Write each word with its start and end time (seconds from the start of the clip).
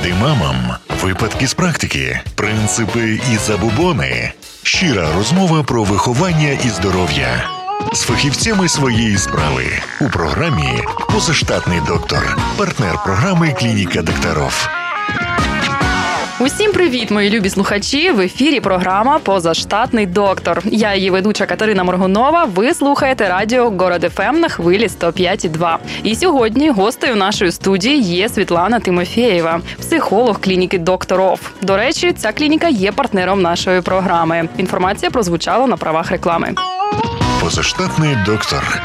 Поради 0.00 0.14
мамам, 0.14 0.56
випадки 1.02 1.46
з 1.46 1.54
практики, 1.54 2.20
принципи 2.34 3.20
і 3.32 3.36
забубони. 3.36 4.32
Щира 4.62 5.08
розмова 5.16 5.62
про 5.62 5.84
виховання 5.84 6.58
і 6.64 6.68
здоров'я 6.68 7.44
з 7.92 8.00
фахівцями 8.00 8.68
своєї 8.68 9.18
справи 9.18 9.64
у 10.00 10.08
програмі 10.08 10.82
Позаштатний 11.12 11.80
доктор, 11.86 12.36
партнер 12.56 13.02
програми 13.04 13.56
Клініка 13.58 14.02
докторов. 14.02 14.68
Усім 16.40 16.72
привіт, 16.72 17.10
мої 17.10 17.30
любі 17.30 17.50
слухачі! 17.50 18.10
В 18.10 18.20
ефірі 18.20 18.60
програма 18.60 19.18
Позаштатний 19.18 20.06
доктор. 20.06 20.62
Я 20.64 20.94
її 20.94 21.10
ведуча 21.10 21.46
Катерина 21.46 21.84
Моргунова. 21.84 22.44
Ви 22.44 22.74
слухаєте 22.74 23.28
радіо 23.28 23.70
Город 23.70 24.12
ФМ 24.14 24.40
на 24.40 24.48
хвилі 24.48 24.86
105,2. 24.86 25.76
І 26.02 26.14
сьогодні 26.14 26.70
гостею 26.70 27.16
нашої 27.16 27.52
студії 27.52 28.00
є 28.02 28.28
Світлана 28.28 28.80
Тимофєєва, 28.80 29.60
психолог 29.80 30.40
клініки 30.40 30.78
Докторов. 30.78 31.40
До 31.62 31.76
речі, 31.76 32.12
ця 32.12 32.32
клініка 32.32 32.68
є 32.68 32.92
партнером 32.92 33.42
нашої 33.42 33.80
програми. 33.80 34.48
Інформація 34.58 35.10
прозвучала 35.10 35.66
на 35.66 35.76
правах 35.76 36.10
реклами. 36.10 36.54
Позаштатний 37.40 38.16
доктор. 38.26 38.80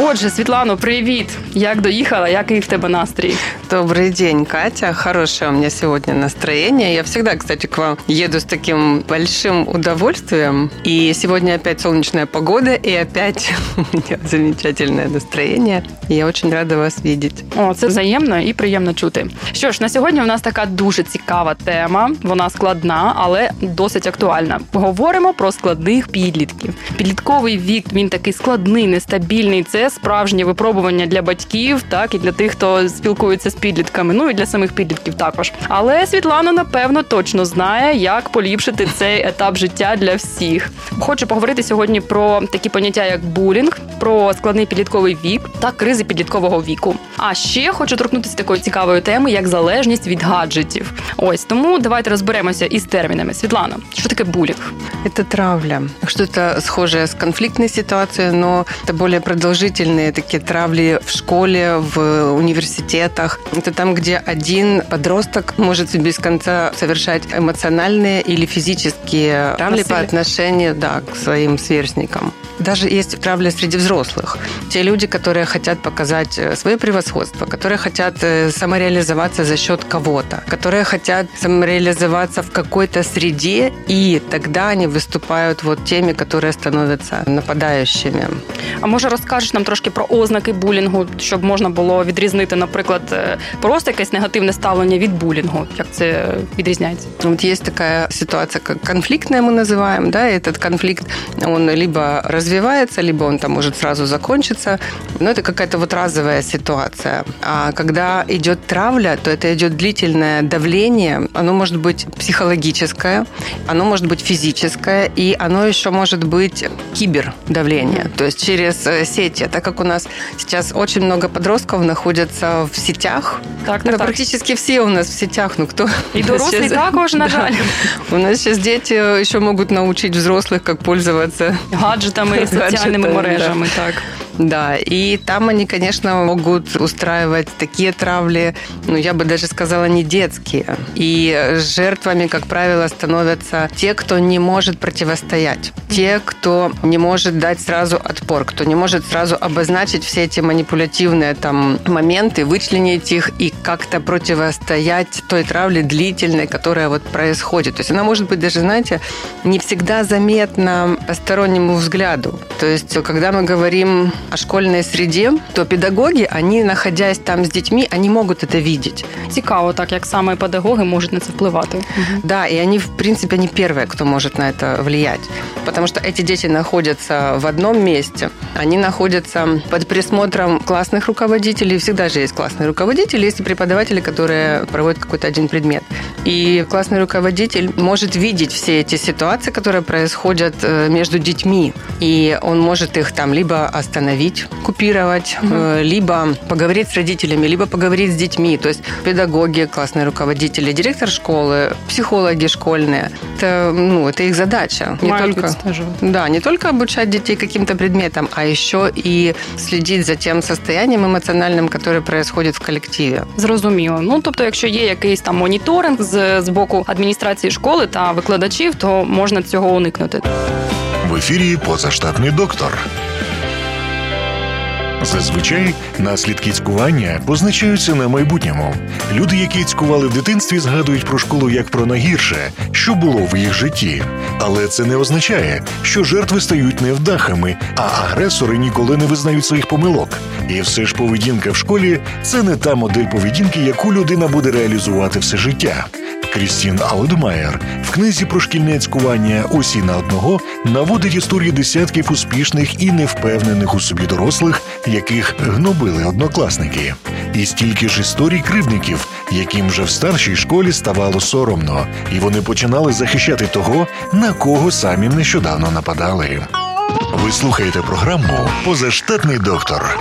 Отже, 0.00 0.30
Світлано, 0.30 0.76
привіт! 0.76 1.26
Як 1.54 1.80
доїхала? 1.80 2.28
Який 2.28 2.60
в 2.60 2.66
тебе 2.66 2.88
настрій? 2.88 3.34
Добрый 3.70 4.10
день, 4.10 4.44
Катя. 4.44 4.92
Хорошее 4.92 5.50
у 5.50 5.54
меня 5.54 5.70
сегодня 5.70 6.14
настроение. 6.14 6.94
Я 6.94 7.02
всегда, 7.02 7.36
кстати, 7.36 7.66
к 7.66 7.78
вам 7.82 7.96
еду 8.08 8.38
с 8.38 8.44
таким 8.44 9.04
большим 9.08 9.68
удовольствием. 9.68 10.70
И 10.86 11.14
сегодня 11.14 11.54
опять 11.54 11.80
солнечная 11.80 12.26
погода, 12.26 12.70
и 12.86 13.02
опять 13.02 13.52
у 13.76 13.96
меня 13.96 14.18
замечательное 14.24 15.08
настроение. 15.08 15.82
Я 16.08 16.26
очень 16.26 16.50
рада 16.50 16.76
вас 16.76 16.98
видеть. 17.04 17.44
О, 17.56 17.74
це 17.74 17.86
взаємно 17.86 18.40
і 18.40 18.52
приємно 18.52 18.94
чути. 18.94 19.26
Що 19.52 19.72
ж, 19.72 19.78
на 19.82 19.88
сьогодні 19.88 20.22
у 20.22 20.26
нас 20.26 20.40
така 20.40 20.66
дуже 20.66 21.02
цікава 21.02 21.54
тема. 21.54 22.10
Вона 22.22 22.50
складна, 22.50 23.12
але 23.16 23.50
досить 23.60 24.06
актуальна. 24.06 24.60
Поговоримо 24.70 25.32
про 25.34 25.52
складних 25.52 26.08
підлітків. 26.08 26.74
Підлітковий 26.96 27.58
вік 27.58 27.84
він 27.92 28.08
такий 28.08 28.32
складний, 28.32 28.86
нестабільний. 28.86 29.62
Це 29.62 29.87
справжнє 29.90 30.44
випробування 30.44 31.06
для 31.06 31.22
батьків, 31.22 31.82
так 31.88 32.14
і 32.14 32.18
для 32.18 32.32
тих, 32.32 32.52
хто 32.52 32.88
спілкується 32.88 33.50
з 33.50 33.54
підлітками. 33.54 34.14
Ну 34.14 34.30
і 34.30 34.34
для 34.34 34.46
самих 34.46 34.72
підлітків 34.72 35.14
також. 35.14 35.52
Але 35.68 36.06
Світлана, 36.06 36.52
напевно, 36.52 37.02
точно 37.02 37.44
знає, 37.44 37.98
як 37.98 38.28
поліпшити 38.28 38.88
цей 38.94 39.26
етап 39.26 39.56
життя 39.56 39.94
для 39.96 40.14
всіх. 40.14 40.70
Хочу 41.00 41.26
поговорити 41.26 41.62
сьогодні 41.62 42.00
про 42.00 42.40
такі 42.40 42.68
поняття, 42.68 43.04
як 43.04 43.24
булінг, 43.24 43.78
про 44.00 44.34
складний 44.34 44.66
підлітковий 44.66 45.18
вік 45.24 45.40
та 45.60 45.70
кризи 45.70 46.04
підліткового 46.04 46.62
віку. 46.62 46.94
А 47.16 47.34
ще 47.34 47.72
хочу 47.72 47.96
торкнутися 47.96 48.36
такої 48.36 48.60
цікавої 48.60 49.00
теми, 49.00 49.30
як 49.30 49.48
залежність 49.48 50.06
від 50.06 50.22
гаджетів. 50.22 50.92
Ось 51.16 51.44
тому 51.44 51.78
давайте 51.78 52.10
розберемося 52.10 52.66
із 52.66 52.84
термінами. 52.84 53.34
Світлана, 53.34 53.76
що 53.94 54.08
таке 54.08 54.24
булінг? 54.24 54.72
Это 55.04 55.24
травля. 55.24 55.82
Что-то 56.06 56.60
схожее 56.60 57.04
с 57.04 57.14
конфликтной 57.14 57.68
ситуацией, 57.68 58.32
но 58.32 58.66
это 58.84 58.92
более 58.92 59.20
продолжительные 59.78 60.12
такие 60.12 60.40
травли 60.40 60.98
в 61.04 61.10
школе, 61.10 61.76
в 61.78 62.32
университетах. 62.32 63.38
Это 63.52 63.72
там, 63.72 63.94
где 63.94 64.16
один 64.16 64.82
подросток 64.82 65.54
может 65.58 65.94
без 65.94 66.18
конца 66.18 66.72
совершать 66.76 67.22
эмоциональные 67.32 68.22
или 68.22 68.46
физические 68.46 69.54
травли 69.56 69.82
по 69.82 69.90
Насилие. 69.90 70.06
отношению 70.06 70.74
да, 70.74 71.00
к 71.00 71.16
своим 71.16 71.58
сверстникам. 71.58 72.32
Даже 72.58 72.88
есть 72.88 73.20
травля 73.20 73.50
среди 73.50 73.76
взрослых. 73.76 74.36
Те 74.70 74.82
люди, 74.82 75.06
которые 75.06 75.44
хотят 75.46 75.80
показать 75.82 76.38
э, 76.38 76.56
свое 76.56 76.76
превосходство, 76.76 77.46
которые 77.46 77.78
хотят 77.78 78.14
э, 78.22 78.50
самореализоваться 78.50 79.44
за 79.44 79.56
счет 79.56 79.84
кого-то, 79.84 80.42
которые 80.48 80.82
хотят 80.84 81.26
самореализоваться 81.40 82.42
в 82.42 82.50
какой-то 82.50 83.04
среде, 83.04 83.72
и 83.86 84.20
тогда 84.30 84.70
они 84.70 84.88
выступают 84.88 85.62
вот 85.62 85.84
теми, 85.84 86.12
которые 86.12 86.52
становятся 86.52 87.22
нападающими. 87.26 88.26
А 88.80 88.86
може 88.86 89.08
розкажеш 89.08 89.52
нам 89.52 89.64
трошки 89.67 89.89
про 89.89 90.05
ознаки 90.09 90.53
булінгу, 90.53 91.05
щоб 91.19 91.43
можна 91.43 91.69
було 91.69 92.03
відрізнити, 92.03 92.55
наприклад, 92.55 93.01
е, 93.11 93.37
просто 93.61 93.91
якесь 93.91 94.13
негативне 94.13 94.53
ставлення 94.53 94.97
від 94.97 95.19
булінгу? 95.19 95.67
Як 95.77 95.87
це 95.91 96.25
відрізняється? 96.57 97.07
Вот 97.23 97.43
есть 97.43 97.63
такая 97.63 98.07
ситуация, 98.09 98.61
как 98.63 98.77
конфликтная 98.81 99.41
мы 99.41 99.51
называем, 99.51 100.11
да, 100.11 100.29
и 100.29 100.33
этот 100.33 100.57
конфликт, 100.57 101.05
он 101.45 101.69
либо 101.69 102.21
развивается, 102.23 103.03
либо 103.03 103.25
он 103.25 103.39
там 103.39 103.51
может 103.51 103.77
сразу 103.77 104.05
закончиться, 104.05 104.79
но 105.19 105.29
это 105.29 105.41
какая-то 105.41 105.77
вот 105.77 105.93
разовая 105.93 106.41
ситуация. 106.41 107.23
А 107.41 107.71
когда 107.71 108.25
идет 108.27 108.59
травля, 108.67 109.17
то 109.23 109.31
это 109.31 109.53
идет 109.53 109.77
длительное 109.77 110.41
давление, 110.41 111.27
оно 111.33 111.53
может 111.53 111.77
быть 111.77 112.05
психологическое, 112.17 113.25
оно 113.67 113.85
может 113.85 114.07
быть 114.07 114.21
физическое, 114.21 115.11
и 115.15 115.35
оно 115.39 115.67
еще 115.67 115.89
может 115.89 116.23
быть 116.23 116.65
кибердавление, 116.93 118.09
то 118.17 118.25
есть 118.25 118.45
через 118.45 118.87
э, 118.87 119.05
сети. 119.47 119.47
Так 119.51 119.63
как 119.63 119.79
у 119.79 119.83
нас 119.83 120.07
сейчас 120.37 120.71
очень 120.75 121.05
много 121.05 121.29
подростков 121.29 121.83
находятся 121.83 122.67
в 122.71 122.77
сетях, 122.77 123.41
Так, 123.65 123.83
да, 123.83 123.91
так, 123.91 123.97
так. 123.97 124.07
практически 124.07 124.53
все 124.55 124.81
у 124.81 124.87
нас 124.87 125.07
в 125.09 125.13
сетях, 125.13 125.51
ну 125.57 125.67
кто? 125.67 125.89
І 126.13 126.23
дорослі 126.23 126.57
Сейчас- 126.57 126.71
також, 126.71 127.13
на 127.13 127.25
Да. 127.25 127.29
жаль, 127.31 127.53
У 128.11 128.17
нас 128.17 128.37
сейчас 128.43 128.57
дети 128.57 128.93
еще 129.21 129.39
могут 129.39 129.71
научить 129.71 130.15
взрослых, 130.15 130.59
как 130.59 130.77
пользоваться. 130.83 131.57
гаджетами 131.71 132.37
і 132.43 132.47
соціальними 132.47 133.07
Гаджетами, 133.07 133.29
мережами. 133.29 133.67
Так. 133.75 133.93
Да, 134.38 134.76
и 134.76 135.16
там 135.16 135.48
они, 135.48 135.66
конечно, 135.66 136.14
могут 136.24 136.76
устраивать 136.76 137.48
такие 137.58 137.92
травли, 137.92 138.54
ну, 138.86 138.96
я 138.96 139.12
бы 139.12 139.24
даже 139.24 139.46
сказала, 139.46 139.86
не 139.86 140.04
детские. 140.04 140.76
И 140.94 141.56
жертвами, 141.56 142.28
как 142.28 142.46
правило, 142.46 142.86
становятся 142.86 143.68
те, 143.74 143.94
кто 143.94 144.18
не 144.18 144.38
может 144.38 144.78
противостоять. 144.78 145.72
Те, 145.90 146.20
кто 146.24 146.70
не 146.82 146.98
может 146.98 147.38
дать 147.38 147.60
сразу 147.60 147.96
отпор, 147.96 148.44
кто 148.44 148.64
не 148.64 148.76
может 148.76 149.04
сразу 149.04 149.36
обозначить 149.40 150.04
все 150.04 150.24
эти 150.24 150.40
манипулятивные 150.40 151.34
там 151.34 151.80
моменты, 151.86 152.44
вычленить 152.44 153.10
их 153.10 153.30
и 153.40 153.52
как-то 153.62 154.00
противостоять 154.00 155.22
той 155.28 155.42
травле 155.42 155.82
длительной, 155.82 156.46
которая 156.46 156.88
вот 156.88 157.02
происходит. 157.02 157.76
То 157.76 157.80
есть 157.80 157.90
она 157.90 158.04
может 158.04 158.28
быть 158.28 158.38
даже, 158.38 158.60
знаете, 158.60 159.00
не 159.42 159.58
всегда 159.58 160.04
заметна 160.04 160.96
постороннему 161.08 161.74
взгляду. 161.74 162.38
То 162.60 162.66
есть 162.66 163.02
когда 163.02 163.32
мы 163.32 163.42
говорим 163.42 164.12
о 164.30 164.36
школьной 164.36 164.82
среде, 164.82 165.32
то 165.54 165.64
педагоги, 165.64 166.28
они, 166.30 166.64
находясь 166.64 167.18
там 167.18 167.44
с 167.44 167.48
детьми, 167.48 167.88
они 167.90 168.10
могут 168.10 168.42
это 168.42 168.60
видеть. 168.60 169.04
Цікаво, 169.30 169.72
так 169.72 169.92
як 169.92 170.06
саме 170.06 170.36
педагоги 170.36 170.84
можуть 170.84 171.12
на 171.12 171.20
це 171.20 171.32
впливати. 171.32 171.82
Да, 172.22 172.46
и 172.46 172.58
они, 172.62 172.78
в 172.78 172.86
принципе, 172.96 173.38
не 173.38 173.48
первые, 173.48 173.86
кто 173.86 174.04
может 174.04 174.38
на 174.38 174.50
это 174.50 174.82
влиять. 174.82 175.20
Потому 175.64 175.86
что 175.86 176.00
эти 176.00 176.22
дети 176.22 176.46
находятся 176.48 177.38
в 177.38 177.46
одном 177.46 177.84
месте, 177.84 178.30
они 178.60 178.78
находятся 178.78 179.48
под 179.70 179.86
присмотром 179.88 180.60
классных 180.60 181.06
руководителей. 181.08 181.78
Всегда 181.78 182.08
же 182.08 182.20
есть 182.20 182.34
классные 182.34 182.66
руководители, 182.68 183.26
есть 183.26 183.40
и 183.40 183.42
преподаватели, 183.42 184.00
которые 184.00 184.66
проводят 184.66 185.02
какой-то 185.02 185.26
один 185.26 185.48
предмет. 185.48 185.82
И 186.24 186.66
классный 186.70 186.98
руководитель 187.00 187.70
может 187.76 188.16
видеть 188.16 188.52
все 188.52 188.80
эти 188.80 188.96
ситуации, 188.96 189.50
которые 189.50 189.82
происходят 189.82 190.54
э, 190.62 190.88
между 190.88 191.18
детьми. 191.18 191.72
И 192.00 192.38
он 192.42 192.60
может 192.60 192.96
их 192.96 193.12
там 193.12 193.34
либо 193.34 193.66
остановить, 193.66 194.17
купировать, 194.63 195.37
э, 195.41 195.83
либо 195.83 196.27
поговорить 196.47 196.87
с 196.89 196.95
родителями, 196.95 197.47
либо 197.47 197.65
поговорить 197.65 198.11
с 198.11 198.15
детьми. 198.15 198.57
То 198.57 198.69
есть 198.69 198.83
педагоги, 199.03 199.67
классные 199.75 200.05
руководители, 200.05 200.73
директор 200.73 201.09
школы, 201.09 201.73
психологи 201.87 202.47
школьные. 202.47 203.09
Это, 203.37 203.71
ну, 203.73 204.07
это 204.07 204.23
их 204.23 204.35
задача. 204.35 204.97
Не 205.01 205.09
Мають 205.09 205.35
только, 205.35 205.47
відстежувати. 205.47 205.97
да, 206.01 206.29
не 206.29 206.39
только 206.39 206.69
обучать 206.69 207.09
детей 207.09 207.35
каким-то 207.35 207.75
предметам, 207.75 208.27
а 208.31 208.45
еще 208.45 208.91
и 209.05 209.33
следить 209.57 210.05
за 210.05 210.15
тем 210.15 210.41
состоянием 210.41 211.05
эмоциональным, 211.05 211.69
которое 211.69 212.01
происходит 212.01 212.55
в 212.55 212.59
коллективе. 212.59 213.23
Зрозуміло. 213.37 213.99
Ну 214.01 214.21
тобто, 214.21 214.43
якщо 214.43 214.67
є 214.67 214.85
якийсь 214.85 215.21
там 215.21 215.37
моніторинг 215.37 216.01
з, 216.01 216.41
з 216.41 216.49
боку 216.49 216.83
адміністрації 216.87 217.51
школи 217.51 217.87
та 217.87 218.11
викладачів, 218.11 218.75
то 218.75 219.05
можна 219.05 219.41
цього 219.41 219.69
уникнути. 219.69 220.21
В 221.09 221.15
ефірі 221.15 221.57
позаштатний 221.57 222.31
доктор. 222.31 222.77
Зазвичай 225.02 225.74
наслідки 225.98 226.50
цькування 226.50 227.20
позначаються 227.26 227.94
на 227.94 228.08
майбутньому. 228.08 228.74
Люди, 229.14 229.36
які 229.36 229.64
цькували 229.64 230.06
в 230.06 230.14
дитинстві, 230.14 230.58
згадують 230.58 231.04
про 231.04 231.18
школу 231.18 231.50
як 231.50 231.70
про 231.70 231.86
найгірше, 231.86 232.36
що 232.72 232.94
було 232.94 233.28
в 233.32 233.36
їх 233.36 233.54
житті. 233.54 234.02
Але 234.40 234.66
це 234.66 234.84
не 234.84 234.96
означає, 234.96 235.62
що 235.82 236.04
жертви 236.04 236.40
стають 236.40 236.80
невдахами, 236.80 237.56
а 237.76 237.82
агресори 237.82 238.58
ніколи 238.58 238.96
не 238.96 239.06
визнають 239.06 239.44
своїх 239.44 239.66
помилок. 239.66 240.08
І 240.48 240.60
все 240.60 240.86
ж 240.86 240.94
поведінка 240.94 241.50
в 241.50 241.56
школі 241.56 242.00
це 242.22 242.42
не 242.42 242.56
та 242.56 242.74
модель 242.74 243.06
поведінки, 243.12 243.60
яку 243.60 243.92
людина 243.92 244.28
буде 244.28 244.50
реалізувати 244.50 245.18
все 245.18 245.36
життя. 245.36 245.86
Крістін 246.34 246.80
Аудмаєр 246.90 247.60
в 247.84 247.90
книзі 247.90 248.24
про 248.24 248.40
шкільне 248.40 248.78
цькування 248.78 249.44
Усі 249.50 249.82
на 249.82 249.96
одного 249.96 250.40
наводить 250.64 251.14
історії 251.14 251.52
десятків 251.52 252.12
успішних 252.12 252.82
і 252.82 252.92
невпевнених 252.92 253.74
у 253.74 253.80
собі 253.80 254.06
дорослих, 254.06 254.62
яких 254.86 255.34
гнобили 255.40 256.04
однокласники. 256.04 256.94
І 257.34 257.46
стільки 257.46 257.88
ж 257.88 258.00
історій 258.00 258.42
кривдників, 258.46 259.08
яким 259.32 259.68
вже 259.68 259.82
в 259.82 259.90
старшій 259.90 260.36
школі 260.36 260.72
ставало 260.72 261.20
соромно, 261.20 261.86
і 262.16 262.18
вони 262.18 262.42
починали 262.42 262.92
захищати 262.92 263.46
того, 263.46 263.86
на 264.12 264.32
кого 264.32 264.70
самі 264.70 265.08
нещодавно 265.08 265.70
нападали. 265.70 266.46
Ви 267.24 267.32
слухаєте 267.32 267.82
програму 267.82 268.48
Позаштатний 268.64 269.38
доктор. 269.38 269.98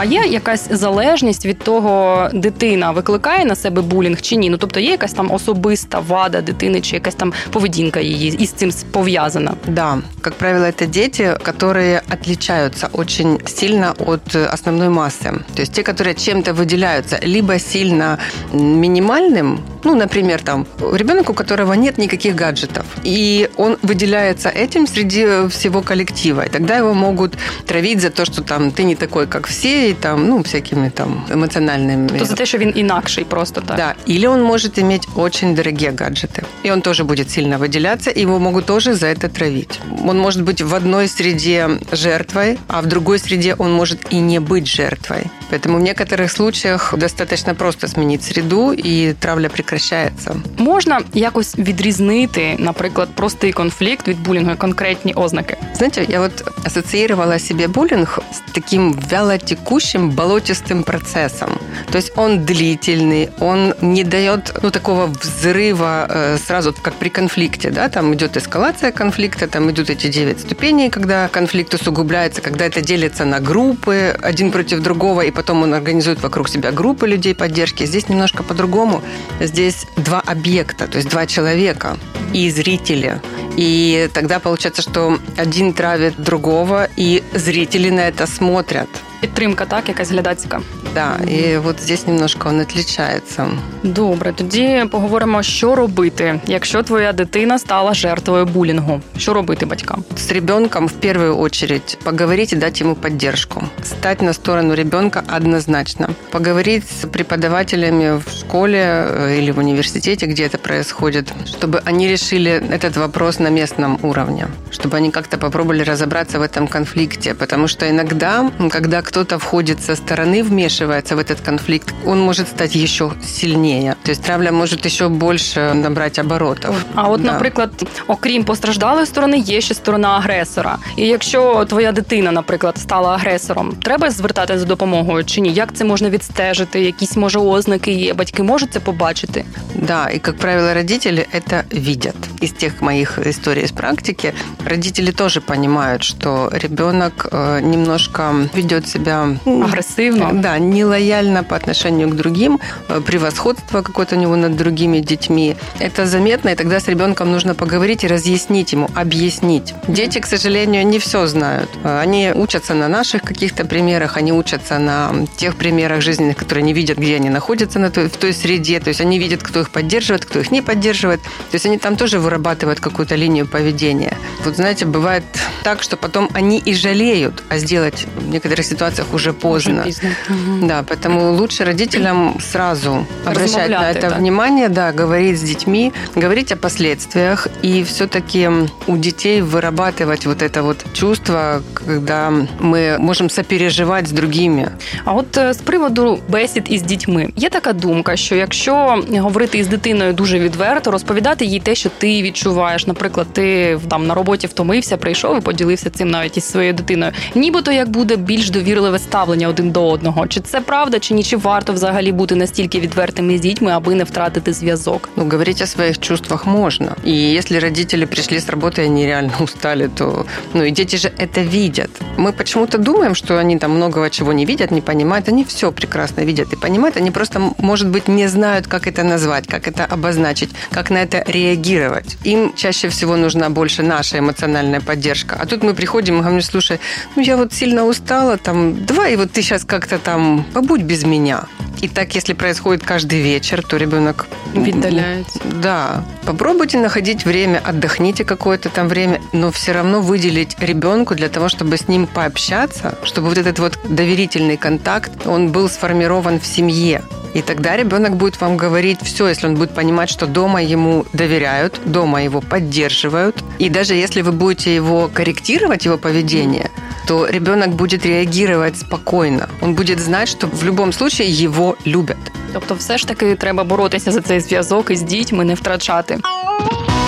А 0.00 0.04
є 0.04 0.24
якась 0.30 0.68
залежність 0.70 1.46
від 1.46 1.58
того, 1.58 2.28
дитина 2.32 2.90
викликає 2.90 3.44
на 3.44 3.54
себе 3.54 3.82
булінг 3.82 4.20
чи 4.20 4.36
ні? 4.36 4.50
Ну 4.50 4.56
тобто 4.56 4.80
є 4.80 4.90
якась 4.90 5.12
там 5.12 5.32
особиста 5.32 6.00
вада 6.08 6.40
дитини, 6.40 6.80
чи 6.80 6.96
якась 6.96 7.14
там 7.14 7.32
поведінка 7.50 8.00
її 8.00 8.36
із 8.42 8.50
цим 8.50 8.72
пов'язана? 8.90 9.54
Да, 9.68 9.98
как 10.28 10.36
правило, 10.36 10.64
это 10.64 10.86
дети, 10.86 11.38
которые 11.42 12.02
отличаются 12.10 12.90
очень 12.92 13.40
сильно 13.46 13.92
от 13.92 14.36
основной 14.36 14.90
массы. 14.90 15.32
То 15.54 15.62
есть 15.62 15.72
те, 15.72 15.82
которые 15.82 16.14
чем-то 16.14 16.52
выделяются, 16.52 17.18
либо 17.22 17.58
сильно 17.58 18.18
минимальным, 18.52 19.60
ну, 19.84 19.94
например, 19.94 20.42
там 20.42 20.66
ребенок, 20.92 21.30
у 21.30 21.34
которого 21.34 21.72
нет 21.72 21.98
никаких 21.98 22.34
гаджетов, 22.34 22.84
и 23.04 23.48
он 23.56 23.78
выделяется 23.82 24.50
этим 24.50 24.86
среди 24.86 25.48
всего 25.48 25.80
коллектива, 25.80 26.42
и 26.42 26.50
тогда 26.50 26.76
его 26.76 26.92
могут 26.92 27.38
травить 27.66 28.00
за 28.02 28.10
то, 28.10 28.26
что 28.26 28.42
там 28.42 28.70
ты 28.70 28.82
не 28.84 28.96
такой, 28.96 29.26
как 29.26 29.46
все, 29.46 29.90
и 29.90 29.94
там, 29.94 30.28
ну, 30.28 30.42
всякими 30.42 30.90
там 30.90 31.24
эмоциональными. 31.30 32.18
То 32.18 32.24
за 32.24 32.34
те, 32.34 32.46
що 32.46 32.58
він 32.58 32.72
інакший 32.76 33.24
просто 33.24 33.60
так. 33.60 33.76
Да, 33.76 33.94
или 34.08 34.26
он 34.26 34.42
может 34.42 34.78
иметь 34.78 35.08
очень 35.16 35.54
дорогие 35.54 35.90
гаджеты, 35.92 36.42
и 36.66 36.70
он 36.70 36.82
тоже 36.82 37.04
будет 37.04 37.30
сильно 37.30 37.58
выделяться, 37.58 38.10
и 38.10 38.20
его 38.20 38.38
могут 38.38 38.66
тоже 38.66 38.94
за 38.94 39.06
это 39.06 39.28
травить. 39.28 39.80
Он 40.04 40.17
может 40.17 40.43
быть 40.43 40.61
в 40.61 40.75
одной 40.75 41.07
среде 41.07 41.69
жертвой, 41.91 42.59
а 42.67 42.81
в 42.81 42.85
другой 42.85 43.19
среде 43.19 43.55
он 43.57 43.73
может 43.73 44.13
и 44.13 44.19
не 44.19 44.39
быть 44.39 44.67
жертвой. 44.67 45.23
Поэтому 45.49 45.77
в 45.77 45.81
некоторых 45.81 46.31
случаях 46.31 46.93
достаточно 46.97 47.55
просто 47.55 47.87
сменить 47.87 48.23
среду, 48.23 48.71
и 48.71 49.13
травля 49.19 49.49
прекращается. 49.49 50.35
Можна 50.57 51.01
якось 51.13 51.57
відрізнити, 51.57 52.55
наприклад, 52.59 53.09
простий 53.15 53.51
конфлікт 53.51 54.07
від 54.07 54.19
булінгу, 54.19 54.55
конкретні 54.57 55.13
ознаки. 55.13 55.57
Знаете, 55.75 56.05
я 56.09 56.19
вот 56.19 56.43
ассоциировала 56.65 57.39
себе 57.39 57.67
буллинг 57.67 58.19
с 58.31 58.41
таким 58.53 58.93
вялотекущим, 59.11 60.11
болотистым 60.11 60.83
процессом. 60.83 61.49
То 61.91 61.97
есть 61.97 62.13
он 62.15 62.39
длительный, 62.45 63.29
он 63.39 63.73
не 63.81 64.03
дает 64.03 64.53
ну, 64.63 64.71
такого 64.71 65.05
взрыва 65.05 66.07
э, 66.09 66.37
сразу, 66.37 66.73
как 66.81 66.93
при 66.93 67.09
конфликте. 67.09 67.69
Да? 67.69 67.89
Там 67.89 68.13
идет 68.13 68.37
эскалация 68.37 68.91
конфликта, 68.91 69.47
там 69.47 69.69
идут 69.69 69.89
эти 69.98 70.06
девять 70.06 70.40
ступеней, 70.40 70.90
когда 70.90 71.26
конфликт 71.28 71.74
усугубляется, 71.74 72.40
когда 72.40 72.66
это 72.66 72.80
делится 72.80 73.24
на 73.24 73.40
группы 73.40 74.16
один 74.22 74.52
против 74.52 74.80
другого, 74.80 75.22
и 75.22 75.32
потом 75.32 75.62
он 75.62 75.74
организует 75.74 76.22
вокруг 76.22 76.48
себя 76.48 76.70
группы 76.70 77.08
людей 77.08 77.34
поддержки. 77.34 77.84
Здесь 77.84 78.08
немножко 78.08 78.44
по-другому. 78.44 79.02
Здесь 79.40 79.86
два 79.96 80.20
объекта, 80.20 80.86
то 80.86 80.98
есть 80.98 81.10
два 81.10 81.26
человека 81.26 81.96
и 82.32 82.48
зрители. 82.50 83.20
И 83.56 84.08
тогда 84.14 84.38
получается, 84.38 84.82
что 84.82 85.18
один 85.36 85.72
травит 85.72 86.14
другого, 86.16 86.88
и 86.96 87.24
зрители 87.34 87.90
на 87.90 88.06
это 88.06 88.28
смотрят 88.28 88.88
Підтримка, 89.19 89.65
так, 89.65 89.87
якась 89.89 90.11
глядацька. 90.11 90.61
Да, 90.93 91.17
и 91.27 91.57
вот 91.57 91.79
здесь 91.79 92.07
немножко 92.07 92.49
он 92.49 92.59
отличается. 92.59 93.47
Добре, 93.83 94.33
тоді 94.33 94.85
поговоримо, 94.91 95.43
що 95.43 95.75
робити, 95.75 96.39
якщо 96.47 96.83
твоя 96.83 97.13
дитина 97.13 97.59
стала 97.59 97.93
жертвою 97.93 98.45
булінгу. 98.45 99.01
Що 99.17 99.33
робити 99.33 99.65
батькам? 99.65 100.03
С 100.17 100.31
ребенком 100.31 100.87
в 100.87 100.91
первую 100.91 101.37
очередь 101.37 101.97
поговорить 102.03 102.53
и 102.53 102.55
дать 102.55 102.81
ему 102.81 102.95
поддержку. 102.95 103.63
Стать 103.83 104.21
на 104.21 104.33
сторону 104.33 104.75
ребенка 104.75 105.23
однозначно. 105.35 106.09
Поговорить 106.31 106.83
с 106.89 107.07
преподавателями 107.07 108.21
в 108.25 108.31
школе 108.39 108.77
э, 108.77 109.37
или 109.39 109.51
в 109.51 109.57
университете, 109.59 110.25
где 110.25 110.43
это 110.43 110.57
происходит, 110.57 111.33
чтобы 111.45 111.81
они 111.85 112.07
решили 112.07 112.51
этот 112.51 112.97
вопрос 112.97 113.39
на 113.39 113.49
местном 113.49 113.99
уровне, 114.03 114.47
чтобы 114.71 114.97
они 114.97 115.11
как-то 115.11 115.37
попробовали 115.37 115.83
разобраться 115.83 116.39
в 116.39 116.41
этом 116.41 116.67
конфликте, 116.67 117.33
потому 117.33 117.67
что 117.67 117.85
иногда, 117.85 118.51
когда 118.71 119.01
кто-то 119.07 119.37
входит 119.37 119.81
со 119.83 119.95
стороны, 119.95 120.43
вмешивается 120.43 121.15
в 121.15 121.19
этот 121.19 121.39
конфликт, 121.45 121.93
он 122.05 122.19
может 122.21 122.47
стать 122.47 122.75
еще 122.75 123.11
сильнее. 123.25 123.95
То 124.03 124.11
есть 124.11 124.23
травля 124.23 124.51
может 124.51 124.85
еще 124.85 125.07
больше 125.09 125.73
набрать 125.73 126.19
оборотов. 126.19 126.75
А 126.95 127.09
от, 127.09 127.21
Да. 127.21 127.31
наприклад, 127.31 127.87
окрім 128.07 128.43
постраждалої 128.43 129.05
сторони, 129.05 129.37
є 129.37 129.61
ще 129.61 129.73
сторона 129.73 130.07
агресора. 130.07 130.77
І 130.97 131.07
якщо 131.07 131.65
твоя 131.69 131.91
дитина, 131.91 132.31
наприклад, 132.31 132.77
стала 132.77 133.13
агресором, 133.15 133.75
треба 133.81 134.11
звертатися 134.11 134.59
за 134.59 134.65
допомогою 134.65 135.25
чи 135.25 135.41
ні? 135.41 135.53
Як 135.53 135.73
це 135.73 135.85
можна 135.85 136.09
відстежити? 136.09 136.81
Якісь 136.81 137.15
може 137.17 137.39
ознаки 137.39 137.91
є? 137.91 138.13
Батьки 138.13 138.43
можуть 138.43 138.73
це 138.73 138.79
побачити? 138.79 139.45
Да, 139.75 140.09
и, 140.15 140.19
как 140.19 140.37
правило, 140.37 140.73
родители 140.73 141.25
это 141.35 141.63
видят. 141.85 142.15
Из 142.43 142.51
тех 142.51 142.81
моих 142.81 143.19
историй 143.27 143.63
из 143.63 143.71
практики, 143.71 144.33
родители 144.65 145.11
тоже 145.11 145.41
понимают, 145.41 146.03
что 146.03 146.49
ребенок 146.53 147.27
э, 147.31 147.61
немножко 147.61 148.35
ведет 148.55 148.87
себя 148.87 148.96
М, 149.06 149.62
Агресивно. 149.64 150.30
Да, 150.32 150.58
нелояльно 150.58 151.44
по 151.44 151.56
отношению 151.56 152.08
к 152.08 152.16
другим, 152.16 152.60
э, 152.88 153.00
превосходство 153.00 153.82
какое-то 153.82 154.16
у 154.16 154.18
него 154.18 154.36
над 154.36 154.56
другими 154.56 154.98
детьми. 155.00 155.56
Это 155.78 156.06
заметно, 156.06 156.50
и 156.50 156.54
тогда 156.54 156.80
с 156.80 156.88
ребенком 156.88 157.30
нужно 157.30 157.54
поговорить 157.54 158.04
и 158.04 158.08
разъяснить 158.08 158.72
ему, 158.72 158.88
объяснить. 158.94 159.74
Дети, 159.88 160.18
к 160.20 160.26
сожалению, 160.26 160.86
не 160.86 160.98
все 160.98 161.26
знают. 161.26 161.70
Э, 161.84 162.00
Они 162.00 162.32
учатся 162.34 162.74
на 162.74 162.88
наших 162.88 163.22
каких-то 163.22 163.64
примерах, 163.64 164.16
они 164.16 164.32
учатся 164.32 164.78
на 164.78 165.12
тех 165.36 165.56
примерах 165.56 166.00
жизненных, 166.02 166.36
которые 166.36 166.62
они 166.62 166.72
видят, 166.72 166.98
где 166.98 167.16
они 167.16 167.30
находятся 167.30 167.78
на 167.78 167.90
той, 167.90 168.08
в 168.08 168.16
той 168.16 168.32
среде. 168.32 168.80
То 168.80 168.88
есть 168.88 169.00
они 169.00 169.18
видят, 169.18 169.42
кто 169.42 169.60
их 169.60 169.70
поддерживает, 169.70 170.24
кто 170.24 170.40
их 170.40 170.50
не 170.50 170.62
поддерживает. 170.62 171.20
То 171.22 171.54
есть 171.54 171.66
они 171.66 171.78
там 171.78 171.96
тоже 171.96 172.18
вырабатывают 172.18 172.80
какую-то 172.80 173.14
линию 173.16 173.46
поведения. 173.46 174.16
Вот 174.44 174.56
знаете, 174.56 174.84
бывает 174.86 175.24
так, 175.62 175.82
что 175.82 175.96
потом 175.96 176.28
они 176.34 176.58
и 176.58 176.74
жалеют, 176.74 177.42
а 177.48 177.58
сделать 177.58 178.06
в 178.16 178.28
некоторых 178.28 178.64
ситуациях 178.64 178.87
уже 179.13 179.33
поздно. 179.33 179.73
Вже 179.73 179.83
пізно. 179.83 180.09
Мгм. 180.29 180.67
Да, 180.67 180.83
поэтому 180.83 181.37
лучше 181.37 181.65
родителям 181.65 182.35
сразу 182.39 183.05
обращать 183.25 183.69
на 183.69 183.77
Размовляти, 183.77 183.99
это 183.99 184.09
да. 184.09 184.15
внимание, 184.15 184.69
да, 184.69 184.91
говорить 184.91 185.35
с 185.35 185.41
детьми, 185.41 185.91
говорить 186.15 186.51
о 186.51 186.55
последствиях 186.55 187.47
и 187.63 187.83
все-таки 187.83 188.49
у 188.87 188.97
детей 188.97 189.41
вырабатывать 189.41 190.25
вот 190.25 190.41
это 190.41 190.61
вот 190.61 190.85
чувство, 190.93 191.61
когда 191.73 192.31
мы 192.59 192.97
можем 192.99 193.29
сопереживать 193.29 194.07
с 194.07 194.11
другими. 194.11 194.69
А 195.05 195.13
от 195.13 195.37
е, 195.37 195.53
з 195.53 195.57
приводу 195.57 196.19
бесід 196.29 196.65
із 196.69 196.81
дітьми 196.81 197.29
є 197.35 197.49
така 197.49 197.73
думка, 197.73 198.15
що 198.15 198.35
якщо 198.35 199.03
говорити 199.11 199.57
із 199.57 199.67
дитиною 199.67 200.13
дуже 200.13 200.39
відверто, 200.39 200.91
розповідати 200.91 201.45
їй 201.45 201.59
те, 201.59 201.75
що 201.75 201.89
ти 201.97 202.21
відчуваєш, 202.21 202.87
наприклад, 202.87 203.27
ти 203.33 203.79
там 203.89 204.07
на 204.07 204.13
роботі 204.13 204.47
втомився, 204.47 204.97
прийшов 204.97 205.37
і 205.37 205.41
поділився 205.41 205.89
цим 205.89 206.11
навіть 206.11 206.37
із 206.37 206.43
своєю 206.43 206.73
дитиною, 206.73 207.11
нібито 207.35 207.71
як 207.71 207.89
буде 207.89 208.15
більш 208.15 208.49
довірливе 208.77 208.99
ставлення 208.99 209.47
один 209.47 209.71
до 209.71 209.89
одного. 209.89 210.27
Чи 210.27 210.39
це 210.39 210.61
правда, 210.61 210.99
чи 210.99 211.13
ні? 211.13 211.23
Чи 211.23 211.37
варто 211.37 211.73
взагалі 211.73 212.11
бути 212.11 212.35
настільки 212.35 212.79
відвертими 212.79 213.37
з 213.37 213.41
дітьми, 213.41 213.71
аби 213.71 213.95
не 213.95 214.03
втратити 214.03 214.53
зв'язок? 214.53 215.09
Ну, 215.15 215.29
говорить 215.29 215.61
о 215.61 215.67
своих 215.67 215.99
чувствах 215.99 216.45
можно. 216.45 216.95
И 217.05 217.11
если 217.11 217.59
родители 217.59 218.05
пришли 218.05 218.37
с 218.37 218.49
работы, 218.49 218.81
и 218.81 218.85
они 218.85 219.05
реально 219.05 219.31
устали, 219.39 219.89
то... 219.95 220.25
Ну, 220.53 220.63
и 220.63 220.71
дети 220.71 220.97
же 220.97 221.11
это 221.17 221.41
видят. 221.41 221.89
Мы 222.17 222.31
почему-то 222.31 222.77
думаем, 222.77 223.15
что 223.15 223.37
они 223.37 223.57
там 223.57 223.71
многого 223.71 224.09
чего 224.09 224.33
не 224.33 224.45
видят, 224.45 224.71
не 224.71 224.81
понимают. 224.81 225.29
Они 225.29 225.43
все 225.43 225.71
прекрасно 225.71 226.25
видят 226.25 226.53
и 226.53 226.55
понимают. 226.55 226.97
Они 226.97 227.11
просто, 227.11 227.39
может 227.57 227.87
быть, 227.87 228.07
не 228.07 228.27
знают, 228.29 228.67
как 228.67 228.87
это 228.87 229.03
назвать, 229.03 229.47
как 229.47 229.67
это 229.67 229.85
обозначить, 229.85 230.49
как 230.71 230.91
на 230.91 230.97
это 230.97 231.23
реагировать. 231.27 232.17
Им 232.25 232.53
чаще 232.55 232.87
всего 232.87 233.17
нужна 233.17 233.49
больше 233.49 233.83
наша 233.83 234.17
эмоциональная 234.17 234.81
поддержка. 234.81 235.37
А 235.41 235.45
тут 235.45 235.63
мы 235.63 235.73
приходим 235.73 236.15
и 236.15 236.19
говорим, 236.19 236.41
слушай, 236.41 236.79
ну 237.15 237.23
я 237.23 237.37
вот 237.37 237.53
сильно 237.53 237.85
устала, 237.85 238.37
там, 238.37 238.66
давай 238.72 239.16
вот 239.16 239.32
ты 239.32 239.42
сейчас 239.42 239.64
как-то 239.64 239.98
там 239.98 240.44
побудь 240.54 240.82
без 240.82 241.04
меня. 241.04 241.44
И 241.80 241.88
так, 241.88 242.14
если 242.16 242.34
происходит 242.34 242.82
каждый 242.84 243.20
вечер, 243.22 243.62
то 243.62 243.76
ребенок 243.76 244.26
Віддаляється. 244.54 245.40
да. 245.62 246.02
Попробуйте 246.24 246.78
находить 246.78 247.24
время, 247.24 247.60
отдохните 247.64 248.24
какое-то 248.24 248.68
там 248.68 248.88
время, 248.88 249.20
но 249.32 249.50
все 249.50 249.72
равно 249.72 250.00
выделить 250.00 250.56
ребенку 250.60 251.14
для 251.14 251.28
того, 251.28 251.48
чтобы 251.48 251.76
с 251.76 251.88
ним 251.88 252.06
пообщаться, 252.06 252.94
чтобы 253.04 253.28
вот 253.28 253.38
этот 253.38 253.58
вот 253.58 253.78
доверительный 253.88 254.56
контакт, 254.56 255.26
он 255.26 255.48
был 255.52 255.68
сформирован 255.68 256.38
в 256.40 256.46
семье. 256.46 257.02
И 257.34 257.42
тогда 257.42 257.76
ребенок 257.76 258.16
будет 258.16 258.40
вам 258.40 258.56
говорить 258.56 258.98
все, 259.02 259.28
если 259.28 259.46
он 259.46 259.54
будет 259.54 259.70
понимать, 259.70 260.10
что 260.10 260.26
дома 260.26 260.62
ему 260.62 261.04
доверяют, 261.12 261.80
дома 261.84 262.22
его 262.24 262.40
поддерживают. 262.40 263.44
И 263.58 263.68
даже 263.68 263.94
если 263.94 264.22
вы 264.22 264.32
будете 264.32 264.74
его 264.74 265.08
корректировать, 265.14 265.84
его 265.84 265.98
поведение, 265.98 266.70
то 267.08 267.26
ребенок 267.26 267.70
будет 267.70 268.04
реагировать 268.04 268.76
спокойно. 268.76 269.48
Он 269.62 269.74
будет 269.74 269.98
знать, 269.98 270.28
что 270.28 270.46
в 270.46 270.62
любом 270.62 270.92
случае 270.92 271.30
его 271.30 271.76
любят. 271.86 272.18
Тобто, 272.52 272.74
все 272.74 272.98
ж 272.98 273.08
таки 273.08 273.34
треба 273.34 273.64
боротися 273.64 274.12
за 274.12 274.20
цей 274.20 274.40
зв'язок 274.40 274.90
із 274.90 275.02
дітьми, 275.02 275.44
не 275.44 275.54
втрачати. 275.54 276.18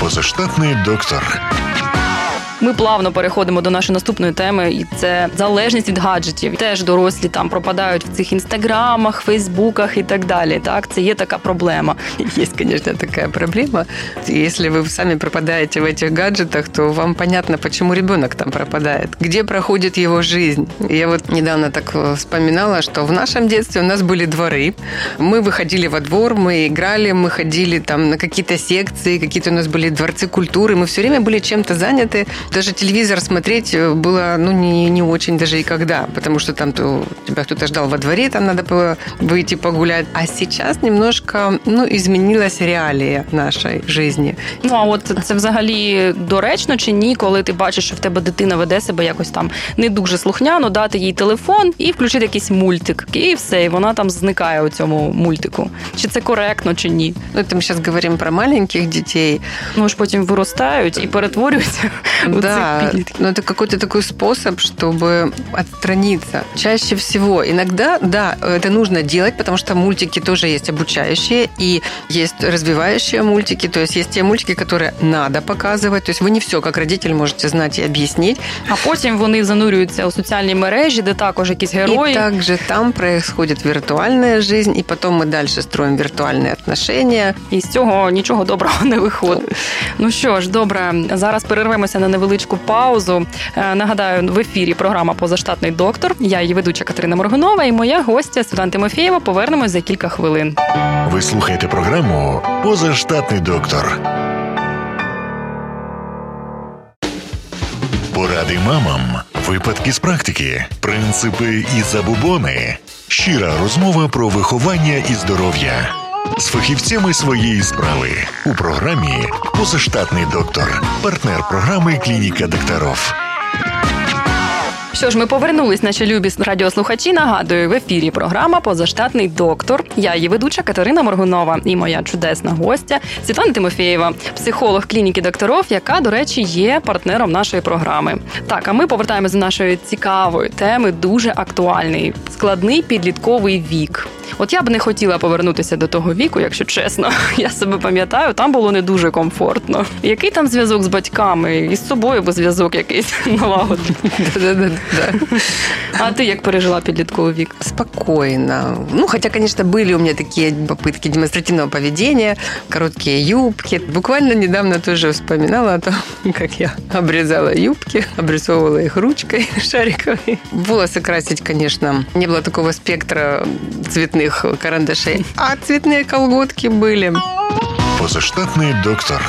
Позаштатний 0.00 0.76
доктор. 0.84 1.40
Ми 2.61 2.73
плавно 2.73 3.11
переходимо 3.11 3.61
до 3.61 3.69
нашої 3.69 3.93
наступної 3.93 4.33
теми, 4.33 4.71
і 4.71 4.85
це 4.97 5.27
залежність 5.37 5.89
від 5.89 5.97
гаджетів. 5.97 6.57
Теж 6.57 6.83
дорослі 6.83 7.29
там 7.29 7.49
пропадають 7.49 8.05
в 8.05 8.13
цих 8.13 8.31
інстаграмах, 8.31 9.21
фейсбуках 9.21 9.97
і 9.97 10.03
так 10.03 10.25
далі. 10.25 10.61
Так, 10.63 10.87
це 10.93 11.01
є 11.01 11.15
така 11.15 11.37
проблема. 11.37 11.95
Есть, 12.37 12.57
конечно, 12.57 12.93
такая 12.93 13.27
проблема. 13.27 13.85
Если 14.27 14.69
вы 14.69 14.89
сами 14.89 15.15
пропадаете 15.15 15.81
в 15.81 15.85
этих 15.85 16.13
гаджетах, 16.19 16.69
то 16.69 16.93
вам 16.93 17.15
понятно, 17.15 17.57
почему 17.57 17.93
ребенок 17.93 18.35
там 18.35 18.51
пропадает. 18.51 19.09
Где 19.21 19.43
проходит 19.43 19.97
его 19.97 20.21
жизнь. 20.21 20.67
Я 20.89 21.07
вот 21.07 21.29
недавно 21.29 21.69
так 21.69 21.95
э, 21.95 22.15
вспоминала, 22.15 22.81
что 22.81 23.05
в 23.05 23.11
нашем 23.11 23.47
детстве 23.47 23.81
у 23.81 23.85
нас 23.85 24.01
были 24.01 24.25
дворы. 24.25 24.73
Мы 25.17 25.41
выходили 25.41 25.87
во 25.87 25.99
двор, 25.99 26.35
мы 26.35 26.67
играли, 26.67 27.11
мы 27.11 27.29
ходили 27.29 27.79
там 27.79 28.09
на 28.09 28.17
какие-то 28.17 28.57
секции, 28.57 29.19
какие-то 29.19 29.49
у 29.49 29.53
нас 29.53 29.67
были 29.67 29.89
дворцы 29.89 30.27
культуры. 30.27 30.75
Мы 30.75 30.85
все 30.85 31.01
время 31.01 31.21
были 31.21 31.39
чем-то 31.39 31.75
заняты. 31.75 32.25
Даже 32.51 32.73
телевизор 32.73 33.21
смотреть 33.21 33.73
э, 33.73 33.93
было 33.93 34.35
ну, 34.37 34.51
не, 34.51 34.89
не 34.89 35.01
очень 35.01 35.37
даже 35.37 35.59
и 35.59 35.63
когда, 35.63 36.07
потому 36.13 36.39
что 36.39 36.53
там 36.53 36.71
то, 36.71 37.03
тебя 37.27 37.43
кто-то 37.43 37.67
ждал 37.67 37.87
во 37.87 37.97
дворе, 37.97 38.29
там 38.29 38.45
надо 38.45 38.63
было 38.63 38.97
выйти 39.19 39.55
погулять. 39.55 40.05
А 40.13 40.27
сейчас 40.27 40.81
немножко 40.81 41.59
ну, 41.65 41.85
изменилась 41.85 42.61
реалия 42.61 43.25
нашей 43.31 43.83
жизни. 43.87 44.35
Ну 44.63 44.73
а 44.73 44.83
от 44.83 45.11
це 45.23 45.33
взагалі 45.33 46.13
доречно 46.17 46.77
чи 46.77 46.91
ні, 46.91 47.15
коли 47.15 47.43
ти 47.43 47.53
бачиш, 47.53 47.85
що 47.85 47.95
в 47.95 47.99
тебе 47.99 48.21
дитина 48.21 48.55
веде 48.55 48.81
себе 48.81 49.05
якось 49.05 49.29
там 49.29 49.51
не 49.77 49.89
дуже 49.89 50.17
слухняно, 50.17 50.69
дати 50.69 50.97
їй 50.97 51.13
телефон 51.13 51.73
і 51.77 51.91
включити 51.91 52.25
якийсь 52.25 52.51
мультик, 52.51 53.07
і 53.13 53.35
все, 53.35 53.63
і 53.63 53.69
вона 53.69 53.93
там 53.93 54.09
зникає 54.09 54.61
у 54.61 54.69
цьому 54.69 55.11
мультику. 55.11 55.69
Чи 55.95 56.07
це 56.07 56.21
коректно, 56.21 56.73
чи 56.73 56.89
ні? 56.89 57.13
Ну, 57.33 57.41
это 57.41 57.55
мы 57.55 57.61
сейчас 57.61 57.79
говорим 57.85 58.17
про 58.17 58.31
маленьких 58.31 58.87
детей. 58.87 59.41
Ну 59.75 59.89
ж 59.89 59.95
потім 59.97 60.25
виростають 60.25 61.03
і 61.03 61.07
перетворюються 61.07 61.91
у 62.27 62.38
Да, 62.39 62.79
цих 62.79 62.89
підлітків. 62.89 63.15
но 63.19 63.27
это 63.27 63.41
какой-то 63.41 63.77
такой 63.77 64.01
способ, 64.01 64.59
чтобы 64.59 65.31
отстраниться. 65.53 66.41
Чаще 66.55 66.95
всего, 66.95 67.43
иногда, 67.43 67.99
да, 68.01 68.35
это 68.41 68.69
нужно 68.69 69.01
делать, 69.01 69.37
потому 69.37 69.57
что 69.57 69.75
мультики 69.75 70.19
тоже 70.19 70.47
есть 70.47 70.69
обучающие 70.69 71.49
и 71.61 71.81
есть 72.09 72.43
развивающие 72.43 73.23
мультики, 73.23 73.67
то 73.67 73.79
есть 73.79 73.97
есть 73.97 74.09
те 74.09 74.23
мультики, 74.23 74.53
которые 74.53 74.93
надо 75.01 75.41
показывать, 75.41 76.05
то 76.05 76.11
есть 76.11 76.21
вы 76.21 76.29
не 76.29 76.39
все 76.39 76.61
как 76.61 76.77
родитель 76.77 77.13
можете 77.13 77.49
знать 77.49 77.79
и 77.79 77.83
объяснить. 77.83 78.39
А 78.69 78.75
потім 78.83 79.17
вони 79.17 79.43
занурюються 79.43 80.05
у 80.05 80.11
соціальні 80.11 80.55
мережі, 80.55 81.01
де 81.01 81.13
також 81.13 81.49
якісь 81.49 81.73
герої. 81.73 82.13
И 82.13 82.17
также 82.17 82.57
там 82.67 82.91
происходит 82.91 83.65
виртуальная 83.65 84.41
жизнь, 84.41 84.77
и 84.79 84.83
потом 84.83 85.21
мы 85.21 85.25
дальше 85.25 85.61
строим 85.61 85.97
виртуальные 85.97 86.53
отношения. 86.53 87.33
І 87.51 87.61
з 87.61 87.67
цього 87.67 88.11
нічого 88.11 88.43
доброго 88.43 88.85
не 88.85 88.99
виходить. 88.99 89.55
Ну 89.97 90.11
що 90.11 90.41
ж, 90.41 90.49
добре, 90.49 90.93
зараз 91.13 91.43
перервемося 91.43 91.99
на 91.99 92.07
невеличку 92.30 92.56
паузу. 92.56 93.26
Е, 93.56 93.74
Нагадаю, 93.74 94.32
в 94.32 94.38
ефірі 94.38 94.74
програма 94.74 95.14
Позаштатний 95.14 95.70
доктор. 95.70 96.14
Я 96.20 96.40
її 96.40 96.54
ведуча 96.54 96.84
Катерина 96.84 97.16
Моргунова 97.16 97.64
і 97.64 97.72
моя 97.72 98.02
гостя 98.02 98.44
Світлана 98.44 98.70
Тимофєєва. 98.70 99.20
Повернемось 99.20 99.70
за 99.70 99.80
кілька 99.80 100.08
хвилин. 100.08 100.56
Ви 101.10 101.22
слухаєте 101.22 101.68
програму 101.68 102.42
Позаштатний 102.62 103.40
доктор. 103.40 103.98
Поради 108.14 108.58
мамам, 108.66 109.00
випадки 109.48 109.92
з 109.92 109.98
практики, 109.98 110.64
принципи 110.80 111.64
і 111.78 111.82
забубони. 111.82 112.76
Щира 113.08 113.52
розмова 113.62 114.08
про 114.08 114.28
виховання 114.28 114.94
і 115.10 115.14
здоров'я 115.14 115.99
з 116.38 116.46
фахівцями 116.46 117.14
своєї 117.14 117.62
справи 117.62 118.10
у 118.46 118.54
програмі 118.54 119.24
Позаштатний 119.54 120.24
доктор, 120.32 120.82
партнер 121.02 121.48
програми 121.48 122.00
Клініка 122.04 122.46
докторов. 122.46 123.12
Що 124.92 125.10
ж, 125.10 125.18
ми 125.18 125.26
повернулись, 125.26 125.82
наші 125.82 126.06
любі 126.06 126.30
радіослухачі. 126.38 127.12
Нагадую, 127.12 127.68
в 127.68 127.72
ефірі 127.72 128.10
програма 128.10 128.60
Позаштатний 128.60 129.28
доктор. 129.28 129.84
Я 129.96 130.14
її 130.14 130.28
ведуча 130.28 130.62
Катерина 130.62 131.02
Моргунова 131.02 131.60
і 131.64 131.76
моя 131.76 132.02
чудесна 132.02 132.50
гостя 132.50 133.00
Світлана 133.26 133.52
Тимофєєва, 133.52 134.12
психолог 134.36 134.86
клініки 134.86 135.22
докторов, 135.22 135.66
яка, 135.68 136.00
до 136.00 136.10
речі, 136.10 136.42
є 136.42 136.80
партнером 136.84 137.32
нашої 137.32 137.62
програми. 137.62 138.18
Так, 138.46 138.68
а 138.68 138.72
ми 138.72 138.86
повертаємося 138.86 139.32
до 139.32 139.40
нашої 139.40 139.76
цікавої 139.76 140.48
теми, 140.48 140.92
дуже 140.92 141.32
актуальної 141.36 142.14
складний 142.30 142.82
підлітковий 142.82 143.64
вік. 143.72 144.08
От 144.37 144.53
я 144.53 144.61
б 144.61 144.69
не 144.69 144.79
хотіла 144.79 145.17
повернутися 145.17 145.77
до 145.77 145.87
того 145.87 146.13
віку, 146.13 146.39
якщо 146.39 146.65
чесно. 146.65 147.11
Я 147.37 147.49
себе 147.49 147.77
пам'ятаю, 147.77 148.33
там 148.33 148.51
було 148.51 148.71
не 148.71 148.81
дуже 148.81 149.11
комфортно. 149.11 149.85
Який 150.03 150.31
там 150.31 150.47
зв'язок 150.47 150.83
з 150.83 150.87
батьками? 150.87 151.57
І 151.57 151.75
з 151.75 151.87
собою 151.87 152.21
би 152.21 152.31
зв'язок 152.31 152.75
якийсь 152.75 153.13
налагодити. 153.25 153.93
Да-да-да. 154.35 155.39
А 155.99 156.11
ти 156.11 156.25
як 156.25 156.41
пережила 156.41 156.81
підлітковий 156.81 157.33
вік? 157.33 157.55
Спокойно. 157.61 158.87
Ну, 158.93 159.07
хотя, 159.07 159.29
конечно, 159.29 159.63
были 159.63 159.93
у 159.95 159.99
меня 159.99 160.13
такие 160.13 160.51
попытки 160.51 161.09
демонстративного 161.09 161.69
поведения, 161.69 162.35
короткие 162.69 163.21
юбки. 163.21 163.81
Буквально 163.93 164.33
недавно 164.33 164.79
тоже 164.79 165.11
вспоминала 165.11 165.75
о 165.75 165.79
том, 165.79 165.93
как 166.33 166.59
я 166.59 166.73
обрезала 166.93 167.53
юбки, 167.55 168.05
обрисовывала 168.17 168.81
их 168.83 168.97
ручкой 168.97 169.47
шариковой. 169.61 170.39
Волосы 170.51 171.01
красить, 171.01 171.41
конечно, 171.41 172.05
не 172.15 172.27
было 172.27 172.41
такого 172.41 172.71
спектра 172.73 173.47
цветных 173.89 174.18
карандашей, 174.28 175.24
а 175.36 175.56
цветные 175.56 176.04
колготки 176.04 176.66
были. 176.66 177.12
Позаштатний 177.98 178.74
доктор. 178.82 179.22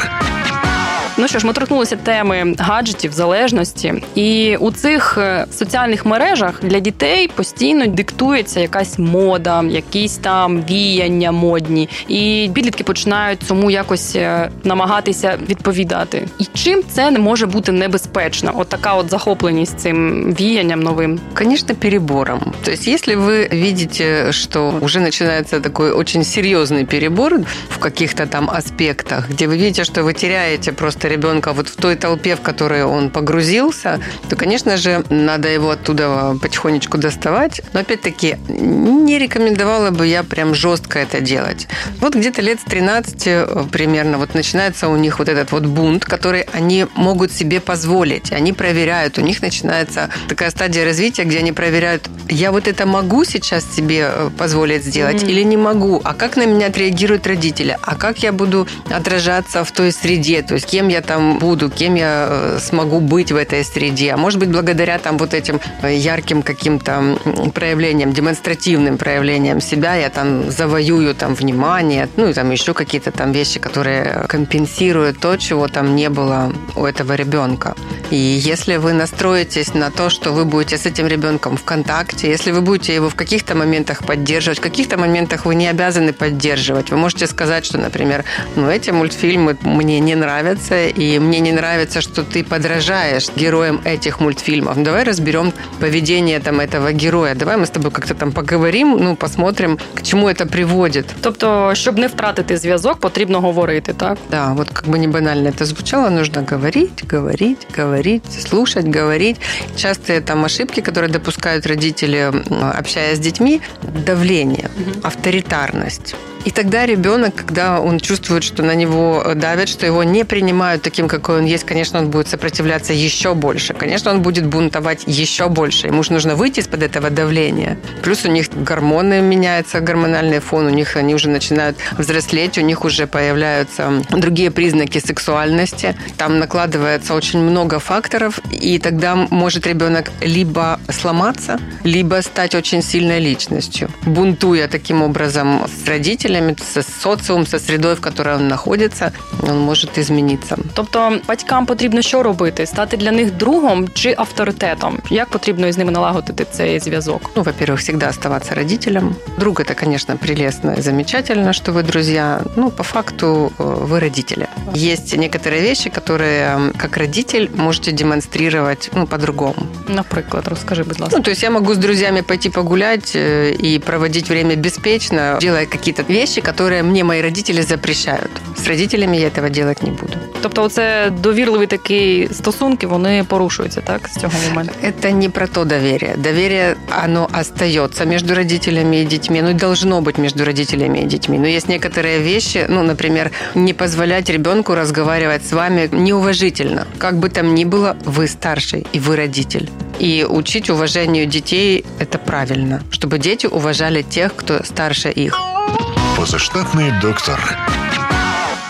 Ну 1.20 1.28
що 1.28 1.38
ж, 1.38 1.46
ми 1.46 1.52
торкнулися 1.52 1.96
теми 1.96 2.54
гаджетів, 2.58 3.12
залежності, 3.12 3.94
і 4.14 4.56
у 4.56 4.70
цих 4.70 5.18
е, 5.18 5.46
соціальних 5.52 6.06
мережах 6.06 6.60
для 6.62 6.80
дітей 6.80 7.28
постійно 7.28 7.86
диктується 7.86 8.60
якась 8.60 8.98
мода, 8.98 9.64
якісь 9.68 10.16
там 10.16 10.62
віяння 10.70 11.32
модні, 11.32 11.88
і 12.08 12.50
підлітки 12.54 12.84
починають 12.84 13.42
цьому 13.42 13.70
якось 13.70 14.16
е, 14.16 14.50
намагатися 14.64 15.38
відповідати. 15.48 16.28
І 16.38 16.44
чим 16.54 16.82
це 16.90 17.10
не 17.10 17.18
може 17.18 17.46
бути 17.46 17.72
небезпечно? 17.72 18.52
От 18.54 18.68
така 18.68 18.94
от 18.94 19.10
захопленість 19.10 19.78
цим 19.78 20.22
віянням 20.40 20.80
новим. 20.80 21.20
Конечно, 21.34 21.74
перебором. 21.74 22.52
То 22.64 22.70
есть, 22.70 22.88
если 22.88 23.14
вы 23.14 23.48
видите, 23.52 24.32
что 24.32 24.74
уже 24.80 25.00
начинается 25.00 25.60
такой 25.60 25.90
очень 25.90 26.22
серьезный 26.22 26.84
перебор 26.84 27.40
в 27.68 27.78
каких-то 27.78 28.26
там 28.26 28.50
аспектах, 28.50 29.30
где 29.30 29.46
вы 29.46 29.56
видите, 29.56 29.84
что 29.84 30.02
вы 30.02 30.12
теряете 30.14 30.72
просто 30.72 31.08
ребенка 31.11 31.53
вот 31.53 31.67
в 31.69 31.75
той 31.75 31.95
толпе, 31.95 32.35
в 32.35 32.41
которой 32.41 32.83
он 32.83 33.09
погрузился, 33.09 33.99
то, 34.29 34.35
конечно 34.35 34.77
же, 34.77 35.03
надо 35.09 35.49
его 35.49 35.71
оттуда 35.71 36.37
потихонечку 36.41 36.97
доставать. 36.97 37.61
Но, 37.73 37.81
опять-таки, 37.81 38.37
не 38.47 39.19
рекомендовала 39.19 39.91
бы 39.91 40.07
я 40.07 40.23
прям 40.23 40.55
жестко 40.55 40.99
это 40.99 41.21
делать. 41.21 41.67
Вот 41.99 42.15
где-то 42.15 42.41
лет 42.41 42.59
с 42.59 42.63
13 42.63 43.27
э, 43.27 43.65
примерно 43.71 44.17
вот 44.17 44.33
начинается 44.33 44.87
у 44.87 44.95
них 44.95 45.19
вот 45.19 45.29
этот 45.29 45.51
вот 45.51 45.65
бунт, 45.65 46.05
который 46.05 46.41
они 46.53 46.87
могут 46.95 47.31
себе 47.31 47.59
позволить. 47.59 48.31
Они 48.31 48.53
проверяют, 48.53 49.17
у 49.17 49.21
них 49.21 49.41
начинается 49.41 50.09
такая 50.27 50.49
стадия 50.49 50.85
развития, 50.85 51.23
где 51.23 51.39
они 51.39 51.51
проверяют, 51.51 52.09
я 52.29 52.51
вот 52.51 52.67
это 52.67 52.85
могу 52.85 53.23
сейчас 53.25 53.65
себе 53.75 54.09
э, 54.11 54.29
позволить 54.37 54.83
сделать 54.83 55.21
Мгм. 55.21 55.29
или 55.31 55.43
не 55.43 55.57
могу, 55.57 56.01
а 56.03 56.13
как 56.13 56.37
на 56.37 56.45
меня 56.45 56.67
отреагируют 56.67 57.27
родители, 57.27 57.77
а 57.81 57.95
как 57.95 58.19
я 58.23 58.31
буду 58.31 58.67
отражаться 58.89 59.63
в 59.63 59.71
той 59.71 59.91
среде, 59.91 60.41
то 60.41 60.53
есть 60.53 60.65
кем 60.67 60.87
я 60.91 61.01
там 61.01 61.39
буду, 61.39 61.69
кем 61.69 61.95
я 61.95 62.27
э, 62.29 62.59
смогу 62.59 62.99
быть 62.99 63.31
в 63.31 63.35
этой 63.35 63.63
среде, 63.63 64.11
а 64.11 64.17
может 64.17 64.39
быть 64.39 64.49
благодаря 64.49 64.99
там 64.99 65.17
вот 65.17 65.33
этим 65.33 65.59
э, 65.81 65.95
ярким 65.95 66.43
каким-то 66.43 67.17
проявлениям, 67.53 68.13
демонстративным 68.13 68.97
проявлениям 68.97 69.61
себя 69.61 69.95
я 69.95 70.09
там 70.09 70.51
завоюю 70.51 71.15
там 71.15 71.33
внимание, 71.33 72.07
ну 72.17 72.29
и 72.29 72.33
там 72.33 72.51
еще 72.51 72.73
какие-то 72.73 73.11
там 73.11 73.31
вещи, 73.31 73.59
которые 73.59 74.25
компенсируют 74.27 75.19
то, 75.19 75.37
чего 75.37 75.67
там 75.67 75.95
не 75.95 76.09
было 76.09 76.53
у 76.75 76.85
этого 76.85 77.13
ребенка. 77.15 77.75
И 78.09 78.15
если 78.15 78.77
вы 78.77 78.93
настроитесь 78.93 79.73
на 79.73 79.89
то, 79.89 80.09
что 80.09 80.31
вы 80.31 80.45
будете 80.45 80.77
с 80.77 80.85
этим 80.85 81.07
ребенком 81.07 81.55
в 81.55 81.63
контакте, 81.63 82.29
если 82.29 82.51
вы 82.51 82.61
будете 82.61 82.93
его 82.93 83.09
в 83.09 83.15
каких-то 83.15 83.55
моментах 83.55 84.03
поддерживать, 84.05 84.59
в 84.59 84.61
каких-то 84.61 84.97
моментах 84.97 85.45
вы 85.45 85.55
не 85.55 85.67
обязаны 85.67 86.11
поддерживать. 86.11 86.91
Вы 86.91 86.97
можете 86.97 87.27
сказать, 87.27 87.65
что, 87.65 87.77
например, 87.77 88.25
ну, 88.55 88.69
эти 88.69 88.91
мультфильмы 88.91 89.57
мне 89.61 89.99
не 89.99 90.15
нравятся, 90.15 90.75
и 90.89 91.19
мне 91.19 91.39
не 91.39 91.51
нравится, 91.51 92.01
что 92.01 92.23
ты 92.23 92.43
подражаешь 92.43 93.29
героям 93.35 93.81
этих 93.85 94.19
мультфильмов. 94.19 94.77
Ну, 94.77 94.83
давай 94.83 95.03
разберем 95.03 95.53
поведение 95.79 96.39
там 96.39 96.59
этого 96.59 96.91
героя. 96.91 97.35
Давай 97.35 97.57
мы 97.57 97.65
с 97.65 97.69
тобой 97.69 97.91
как-то 97.91 98.13
там 98.13 98.31
поговорим, 98.31 98.97
ну, 98.99 99.15
посмотрим, 99.15 99.77
к 99.93 100.01
чему 100.03 100.29
это 100.29 100.45
приводит. 100.45 101.05
Тобто, 101.21 101.75
щоб 101.75 101.97
не 101.97 102.07
втратити 102.07 102.57
зв'язок, 102.57 102.99
потрібно 102.99 103.41
говорити, 103.41 103.93
так? 103.93 104.17
Да, 104.31 104.53
вот 104.53 104.69
как 104.69 104.87
бы 104.87 104.97
не 104.97 105.07
банально 105.07 105.49
это 105.49 105.65
звучало, 105.65 106.09
нужно 106.09 106.41
говорить, 106.51 107.03
говорить, 107.11 107.67
говорить, 107.77 108.23
слушать, 108.49 108.85
говорить. 108.85 109.41
Частые 109.75 110.21
там 110.21 110.45
ошибки, 110.45 110.81
которые 110.81 111.11
допускают 111.11 111.67
родители, 111.67 112.31
общаясь 112.79 113.17
с 113.17 113.19
детьми, 113.19 113.61
давление, 114.05 114.69
авторитарность. 115.03 116.15
И 116.43 116.51
тогда 116.51 116.85
ребенок, 116.85 117.35
когда 117.35 117.79
он 117.79 117.99
чувствует, 117.99 118.43
что 118.43 118.63
на 118.63 118.73
него 118.73 119.23
давят, 119.35 119.69
что 119.69 119.85
его 119.85 120.03
не 120.03 120.23
принимают 120.25 120.81
таким, 120.81 121.07
какой 121.07 121.37
он 121.37 121.45
есть, 121.45 121.65
конечно, 121.65 121.99
он 121.99 122.09
будет 122.09 122.27
сопротивляться 122.27 122.93
еще 122.93 123.35
больше. 123.35 123.73
Конечно, 123.73 124.11
он 124.11 124.21
будет 124.21 124.47
бунтовать 124.47 125.03
еще 125.05 125.49
больше. 125.49 125.87
Ему 125.87 126.01
же 126.01 126.13
нужно 126.13 126.35
выйти 126.35 126.61
из-под 126.61 126.81
этого 126.81 127.09
давления. 127.11 127.77
Плюс 128.01 128.25
у 128.25 128.29
них 128.29 128.47
гормоны 128.49 129.21
меняются, 129.21 129.81
гормональный 129.81 130.39
фон, 130.39 130.65
у 130.65 130.69
них 130.69 130.95
они 130.95 131.13
уже 131.13 131.29
начинают 131.29 131.77
взрослеть, 131.97 132.57
у 132.57 132.61
них 132.61 132.83
уже 132.85 133.05
появляются 133.05 134.03
другие 134.09 134.49
признаки 134.49 134.97
сексуальности. 134.97 135.95
Там 136.17 136.39
накладывается 136.39 137.13
очень 137.13 137.39
много 137.39 137.79
факторов, 137.79 138.39
и 138.49 138.79
тогда 138.79 139.15
может 139.15 139.67
ребенок 139.67 140.11
либо 140.21 140.79
сломаться, 140.89 141.59
либо 141.83 142.21
стать 142.21 142.55
очень 142.55 142.81
сильной 142.81 143.19
личностью, 143.19 143.89
бунтуя 144.05 144.67
таким 144.67 145.03
образом 145.03 145.67
с 145.67 145.87
родителями, 145.87 146.30
родителями, 146.30 146.56
со 146.72 146.82
соціумом, 146.82 147.46
со 147.46 147.58
средой, 147.58 147.94
в 147.94 148.00
которой 148.00 148.36
он 148.36 148.48
находится, 148.48 149.12
он 149.42 149.58
может 149.58 149.98
измениться. 149.98 150.56
Тобто 150.74 151.18
батькам 151.28 151.66
потрібно 151.66 152.02
що 152.02 152.22
робити? 152.22 152.66
Стати 152.66 152.96
для 152.96 153.12
них 153.12 153.32
другом 153.32 153.88
чи 153.94 154.14
авторитетом? 154.18 154.98
Як 155.10 155.28
потрібно 155.28 155.66
із 155.66 155.78
ними 155.78 155.92
налагодити 155.92 156.46
цей 156.52 156.80
зв'язок? 156.80 157.30
Ну, 157.36 157.42
во-первых, 157.42 157.76
всегда 157.76 158.08
оставаться 158.08 158.54
родителем. 158.54 159.16
Друг 159.38 159.60
это, 159.60 159.74
конечно, 159.74 160.16
прелестно 160.16 160.74
и 160.78 160.82
замечательно, 160.82 161.52
что 161.52 161.72
вы 161.72 161.82
друзья. 161.82 162.40
Ну, 162.56 162.70
по 162.70 162.82
факту 162.82 163.52
э, 163.58 163.62
вы 163.62 164.00
родители. 164.00 164.46
Есть 164.74 165.16
некоторые 165.16 165.62
вещи, 165.62 165.90
которые 165.90 166.72
как 166.76 166.96
родитель 166.96 167.50
можете 167.56 167.92
демонстрировать 167.92 168.90
ну, 168.94 169.06
по-другому. 169.06 169.66
Наприклад, 169.88 170.48
розкажи, 170.48 170.82
будь 170.82 171.00
ласка. 171.00 171.16
Ну, 171.16 171.22
то 171.22 171.30
есть 171.30 171.42
я 171.42 171.50
могу 171.50 171.72
с 171.72 171.78
друзьями 171.78 172.22
пойти 172.22 172.50
погулять 172.50 173.16
э, 173.16 173.52
и 173.52 173.78
проводить 173.78 174.28
время 174.28 174.56
беспечно, 174.56 175.38
делая 175.40 175.66
какие-то 175.66 175.96
вещи, 176.02 176.19
которые 176.40 176.82
мне 176.82 177.04
мои 177.04 177.22
родители 177.22 177.62
запрещают. 177.62 178.30
С 178.56 178.66
родителями 178.66 179.16
я 179.16 179.28
этого 179.28 179.50
делать 179.50 179.82
не 179.82 179.90
буду. 179.90 180.14
Тобто, 180.42 180.68
це 180.68 181.10
довірливі 181.22 181.66
такі 181.66 182.28
стосунки, 182.32 182.86
вони 182.86 183.24
порушуються, 183.28 183.80
так, 183.80 184.08
з 184.08 184.20
цього 184.20 184.32
моменту? 184.48 184.72
Это 184.84 185.12
не 185.12 185.28
про 185.28 185.46
то 185.46 185.64
доверие. 185.64 186.14
Доверие, 186.16 186.76
оно 187.04 187.28
остается 187.40 188.04
между 188.04 188.34
родителями 188.34 189.02
и 189.02 189.04
детьми. 189.04 189.42
Ну, 189.42 189.50
и 189.50 189.54
должно 189.54 190.00
быть 190.00 190.20
между 190.20 190.44
родителями 190.44 190.98
и 190.98 191.04
детьми. 191.04 191.38
Но 191.38 191.46
есть 191.46 191.68
некоторые 191.68 192.22
вещи, 192.22 192.66
ну, 192.68 192.82
например, 192.82 193.30
не 193.54 193.72
позволять 193.72 194.30
ребенку 194.30 194.74
разговаривать 194.74 195.46
с 195.46 195.52
вами 195.52 195.88
неуважительно. 195.92 196.86
Как 196.98 197.14
бы 197.14 197.28
там 197.28 197.54
ни 197.54 197.64
было, 197.64 197.96
вы 198.04 198.28
старший 198.28 198.86
и 198.92 199.00
вы 199.00 199.16
родитель. 199.16 199.68
И 199.98 200.26
учить 200.28 200.70
уважению 200.70 201.26
детей – 201.26 201.98
это 201.98 202.18
правильно, 202.18 202.82
чтобы 202.90 203.18
дети 203.18 203.46
уважали 203.46 204.02
тех, 204.02 204.34
кто 204.36 204.62
старше 204.64 205.10
их. 205.10 205.49
Позаштатний 206.21 206.93
доктор. 207.01 207.57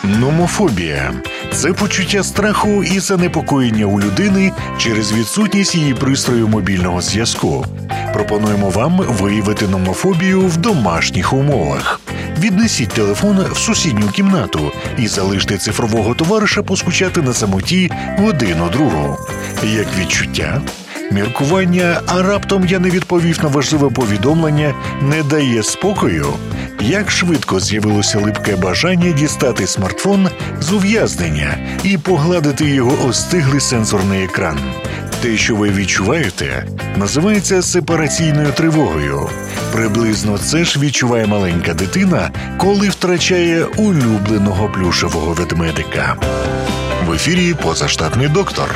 Номофобія 0.04 1.14
це 1.54 1.74
почуття 1.74 2.24
страху 2.24 2.84
і 2.84 3.00
занепокоєння 3.00 3.86
у 3.86 4.00
людини 4.00 4.52
через 4.78 5.14
відсутність 5.14 5.76
її 5.76 5.94
пристрою 5.94 6.48
мобільного 6.48 7.02
зв'язку. 7.02 7.66
Пропонуємо 8.14 8.70
вам 8.70 8.98
виявити 8.98 9.68
номофобію 9.68 10.42
в 10.42 10.58
домашніх 10.58 11.34
умовах. 11.34 12.02
Віднесіть 12.40 12.90
телефон 12.90 13.46
в 13.52 13.58
сусідню 13.58 14.08
кімнату 14.08 14.72
і 14.98 15.08
залиште 15.08 15.58
цифрового 15.58 16.14
товариша 16.14 16.64
поскучати 16.64 17.22
на 17.22 17.34
самоті 17.34 17.92
годину 18.18 18.70
другу. 18.70 19.18
Як 19.64 19.88
відчуття? 20.00 20.62
Міркування, 21.12 22.02
а 22.08 22.22
раптом 22.22 22.66
я 22.66 22.80
не 22.80 22.90
відповів 22.90 23.40
на 23.44 23.50
важливе 23.50 23.90
повідомлення, 23.90 24.74
не 25.02 25.24
дає 25.24 25.64
спокою. 25.64 26.28
Як 26.84 27.12
швидко 27.12 27.60
з'явилося 27.60 28.20
липке 28.20 28.56
бажання 28.56 29.12
дістати 29.12 29.68
смартфон 29.68 30.30
з 30.60 30.72
ув'язнення 30.72 31.58
і 31.84 31.98
погладити 31.98 32.66
його 32.70 33.08
остиглий 33.08 33.60
сенсорний 33.60 34.24
екран. 34.24 34.60
Те, 35.22 35.38
що 35.38 35.56
ви 35.56 35.70
відчуваєте, 35.70 36.66
називається 36.98 37.62
сепараційною 37.62 38.52
тривогою. 38.52 39.30
Приблизно 39.72 40.38
це 40.38 40.64
ж 40.64 40.80
відчуває 40.80 41.26
маленька 41.26 41.74
дитина, 41.74 42.32
коли 42.58 42.90
втрачає 42.90 43.66
улюбленого 43.66 44.70
плюшевого 44.70 45.34
ведмедика. 45.34 46.16
В 47.08 47.14
ефірі 47.14 47.54
позаштатний 47.54 48.28
доктор. 48.28 48.76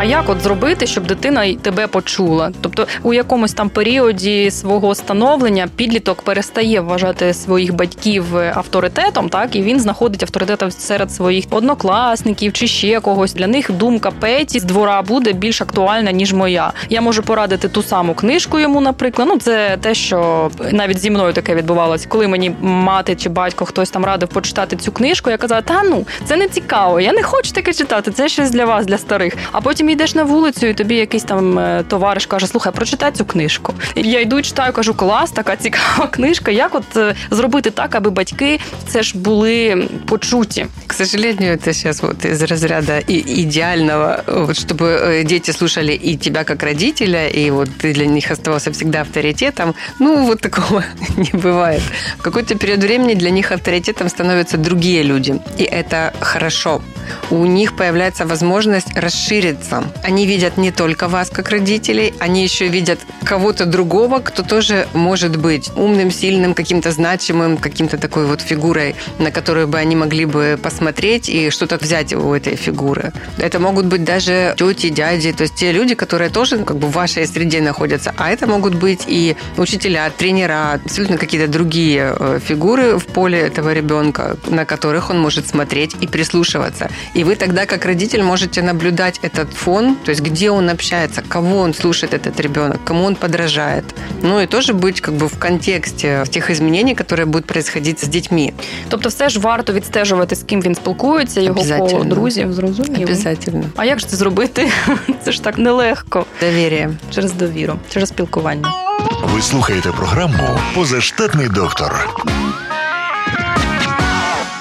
А 0.00 0.04
як 0.04 0.28
от 0.28 0.40
зробити, 0.40 0.86
щоб 0.86 1.06
дитина 1.06 1.54
тебе 1.54 1.86
почула? 1.86 2.52
Тобто 2.60 2.86
у 3.02 3.12
якомусь 3.14 3.52
там 3.52 3.68
періоді 3.68 4.50
свого 4.50 4.94
становлення 4.94 5.68
підліток 5.76 6.22
перестає 6.22 6.80
вважати 6.80 7.34
своїх 7.34 7.74
батьків 7.74 8.24
авторитетом, 8.36 9.28
так 9.28 9.56
і 9.56 9.62
він 9.62 9.80
знаходить 9.80 10.22
авторитета 10.22 10.70
серед 10.70 11.12
своїх 11.12 11.44
однокласників 11.50 12.52
чи 12.52 12.66
ще 12.66 13.00
когось. 13.00 13.34
Для 13.34 13.46
них 13.46 13.72
думка 13.72 14.10
Петі 14.10 14.60
з 14.60 14.64
двора 14.64 15.02
буде 15.02 15.32
більш 15.32 15.60
актуальна 15.60 16.12
ніж 16.12 16.32
моя. 16.32 16.72
Я 16.88 17.00
можу 17.00 17.22
порадити 17.22 17.68
ту 17.68 17.82
саму 17.82 18.14
книжку 18.14 18.58
йому, 18.58 18.80
наприклад. 18.80 19.28
Ну 19.30 19.38
це 19.38 19.78
те, 19.80 19.94
що 19.94 20.50
навіть 20.72 20.98
зі 20.98 21.10
мною 21.10 21.32
таке 21.32 21.54
відбувалось, 21.54 22.06
коли 22.06 22.28
мені 22.28 22.54
мати 22.60 23.16
чи 23.16 23.28
батько 23.28 23.64
хтось 23.64 23.90
там 23.90 24.04
радив 24.04 24.28
почитати 24.28 24.76
цю 24.76 24.92
книжку. 24.92 25.30
Я 25.30 25.36
казала, 25.36 25.62
та 25.62 25.82
ну 25.82 26.06
це 26.24 26.36
не 26.36 26.48
цікаво. 26.48 27.00
Я 27.00 27.12
не 27.12 27.22
хочу 27.22 27.52
таке 27.52 27.72
читати. 27.72 28.10
Це 28.10 28.28
щось 28.28 28.50
для 28.50 28.64
вас, 28.64 28.86
для 28.86 28.98
старих. 28.98 29.36
А 29.52 29.60
потім 29.60 29.87
йдеш 29.87 30.15
на 30.15 30.23
вулицю, 30.23 30.67
і 30.67 30.73
тобі 30.73 30.95
якийсь 30.95 31.23
там 31.23 31.59
е, 31.59 31.83
товариш 31.87 32.25
каже: 32.25 32.47
Слухай, 32.47 32.73
прочитай 32.73 33.11
цю 33.11 33.25
книжку. 33.25 33.73
Я 33.95 34.21
йду, 34.21 34.41
читаю, 34.41 34.73
кажу, 34.73 34.93
клас, 34.93 35.31
така 35.31 35.55
цікава 35.55 36.07
книжка. 36.07 36.51
Як 36.51 36.75
от 36.75 36.97
е, 36.97 37.15
зробити 37.31 37.69
так, 37.69 37.95
аби 37.95 38.09
батьки 38.09 38.59
це 38.87 39.03
ж 39.03 39.17
були 39.17 39.87
почуті? 40.05 40.65
К 40.87 40.93
сожалению, 40.93 41.53
это 41.53 41.73
сейчас 41.73 42.03
вот 42.03 42.25
из 42.25 42.41
разряда 42.41 42.99
идеального, 43.07 44.23
вот, 44.27 44.57
чтобы 44.57 44.85
э, 44.85 45.23
дети 45.23 45.51
слушали 45.51 45.99
и 46.05 46.17
тебя 46.17 46.43
как 46.43 46.63
родителя, 46.63 47.27
и 47.27 47.51
вот 47.51 47.69
ты 47.69 47.93
для 47.93 48.05
них 48.05 48.31
оставался 48.31 48.71
всегда 48.71 49.01
авторитетом. 49.01 49.73
Ну, 49.99 50.25
вот 50.25 50.41
такого 50.41 50.83
не 51.17 51.31
бывает. 51.33 51.81
В 52.17 52.21
какой-то 52.21 52.55
период 52.55 52.83
времени 52.83 53.15
для 53.15 53.29
них 53.29 53.51
авторитетом 53.51 54.09
становятся 54.09 54.57
другие 54.57 55.03
люди. 55.03 55.39
И 55.57 55.63
это 55.63 56.13
хорошо. 56.19 56.81
у 57.30 57.44
них 57.46 57.76
появляется 57.76 58.26
возможность 58.26 58.96
расшириться. 58.96 59.84
Они 60.02 60.26
видят 60.26 60.56
не 60.56 60.72
только 60.72 61.08
вас 61.08 61.30
как 61.30 61.50
родителей, 61.50 62.14
они 62.18 62.42
еще 62.42 62.68
видят 62.68 63.00
кого-то 63.24 63.66
другого, 63.66 64.20
кто 64.20 64.42
тоже 64.42 64.86
может 64.94 65.36
быть 65.36 65.70
умным, 65.76 66.10
сильным, 66.10 66.54
каким-то 66.54 66.90
значимым, 66.90 67.56
каким-то 67.56 67.98
такой 67.98 68.26
вот 68.26 68.40
фигурой, 68.40 68.94
на 69.18 69.30
которую 69.30 69.68
бы 69.68 69.78
они 69.78 69.96
могли 69.96 70.24
бы 70.24 70.58
посмотреть 70.62 71.28
и 71.28 71.50
что-то 71.50 71.76
взять 71.76 72.12
у 72.12 72.32
этой 72.32 72.56
фигуры. 72.56 73.12
Это 73.38 73.58
могут 73.58 73.86
быть 73.86 74.04
даже 74.04 74.54
тети, 74.56 74.88
дяди, 74.88 75.32
то 75.32 75.42
есть 75.42 75.54
те 75.54 75.72
люди, 75.72 75.94
которые 75.94 76.30
тоже 76.30 76.58
как 76.64 76.78
бы 76.78 76.88
в 76.88 76.92
вашей 76.92 77.26
среде 77.26 77.60
находятся. 77.60 78.14
А 78.16 78.30
это 78.30 78.46
могут 78.46 78.74
быть 78.74 79.04
и 79.06 79.36
учителя, 79.56 80.10
тренера, 80.10 80.80
абсолютно 80.84 81.18
какие-то 81.18 81.48
другие 81.48 82.16
э, 82.18 82.40
фигуры 82.44 82.98
в 82.98 83.06
поле 83.06 83.38
этого 83.38 83.72
ребенка, 83.72 84.36
на 84.46 84.64
которых 84.64 85.10
он 85.10 85.20
может 85.20 85.48
смотреть 85.48 85.96
и 86.00 86.06
прислушиваться. 86.06 86.90
И 87.13 87.23
вы 87.23 87.35
тогда, 87.35 87.65
как 87.65 87.85
родитель, 87.85 88.23
можете 88.23 88.61
наблюдать 88.61 89.19
этот 89.23 89.53
фон, 89.53 89.95
то 89.95 90.11
есть 90.11 90.21
где 90.21 90.51
он 90.51 90.69
общается, 90.69 91.21
кого 91.27 91.57
он 91.57 91.73
слушает, 91.73 92.13
этот 92.13 92.39
ребенок, 92.39 92.79
кому 92.83 93.05
он 93.05 93.15
подражает. 93.15 93.83
Ну 94.21 94.39
и 94.39 94.47
тоже 94.47 94.73
быть 94.73 95.01
как 95.01 95.13
бы 95.13 95.27
в 95.27 95.39
контексте 95.39 96.23
тех 96.29 96.49
изменений, 96.49 96.95
которые 96.95 97.25
будут 97.25 97.45
происходить 97.45 98.05
з 98.05 98.07
дітьми. 98.07 98.53
Тобто, 98.89 99.09
все 99.09 99.29
ж 99.29 99.39
варто 99.39 99.73
відстежувати, 99.73 100.35
з 100.35 100.43
ким 100.43 100.61
він 100.61 100.75
спілкується, 100.75 101.41
його 101.41 101.63
коло 101.77 102.03
друзів, 102.03 102.53
зрозуміло. 102.53 103.03
Обязательно. 103.03 103.63
А 103.75 103.85
як 103.85 103.99
ж 103.99 104.07
це 104.07 104.17
зробити? 104.17 104.71
Це 105.23 105.31
ж 105.31 105.43
так 105.43 105.57
нелегко. 105.57 106.25
Довір'я. 106.41 106.91
Через 107.11 107.31
довіру, 107.33 107.73
через 107.89 108.09
спілкування. 108.09 108.73
Ви 109.23 109.41
слухаєте 109.41 109.89
програму 109.91 110.59
Позаштатний 110.75 111.47
доктор. 111.49 112.09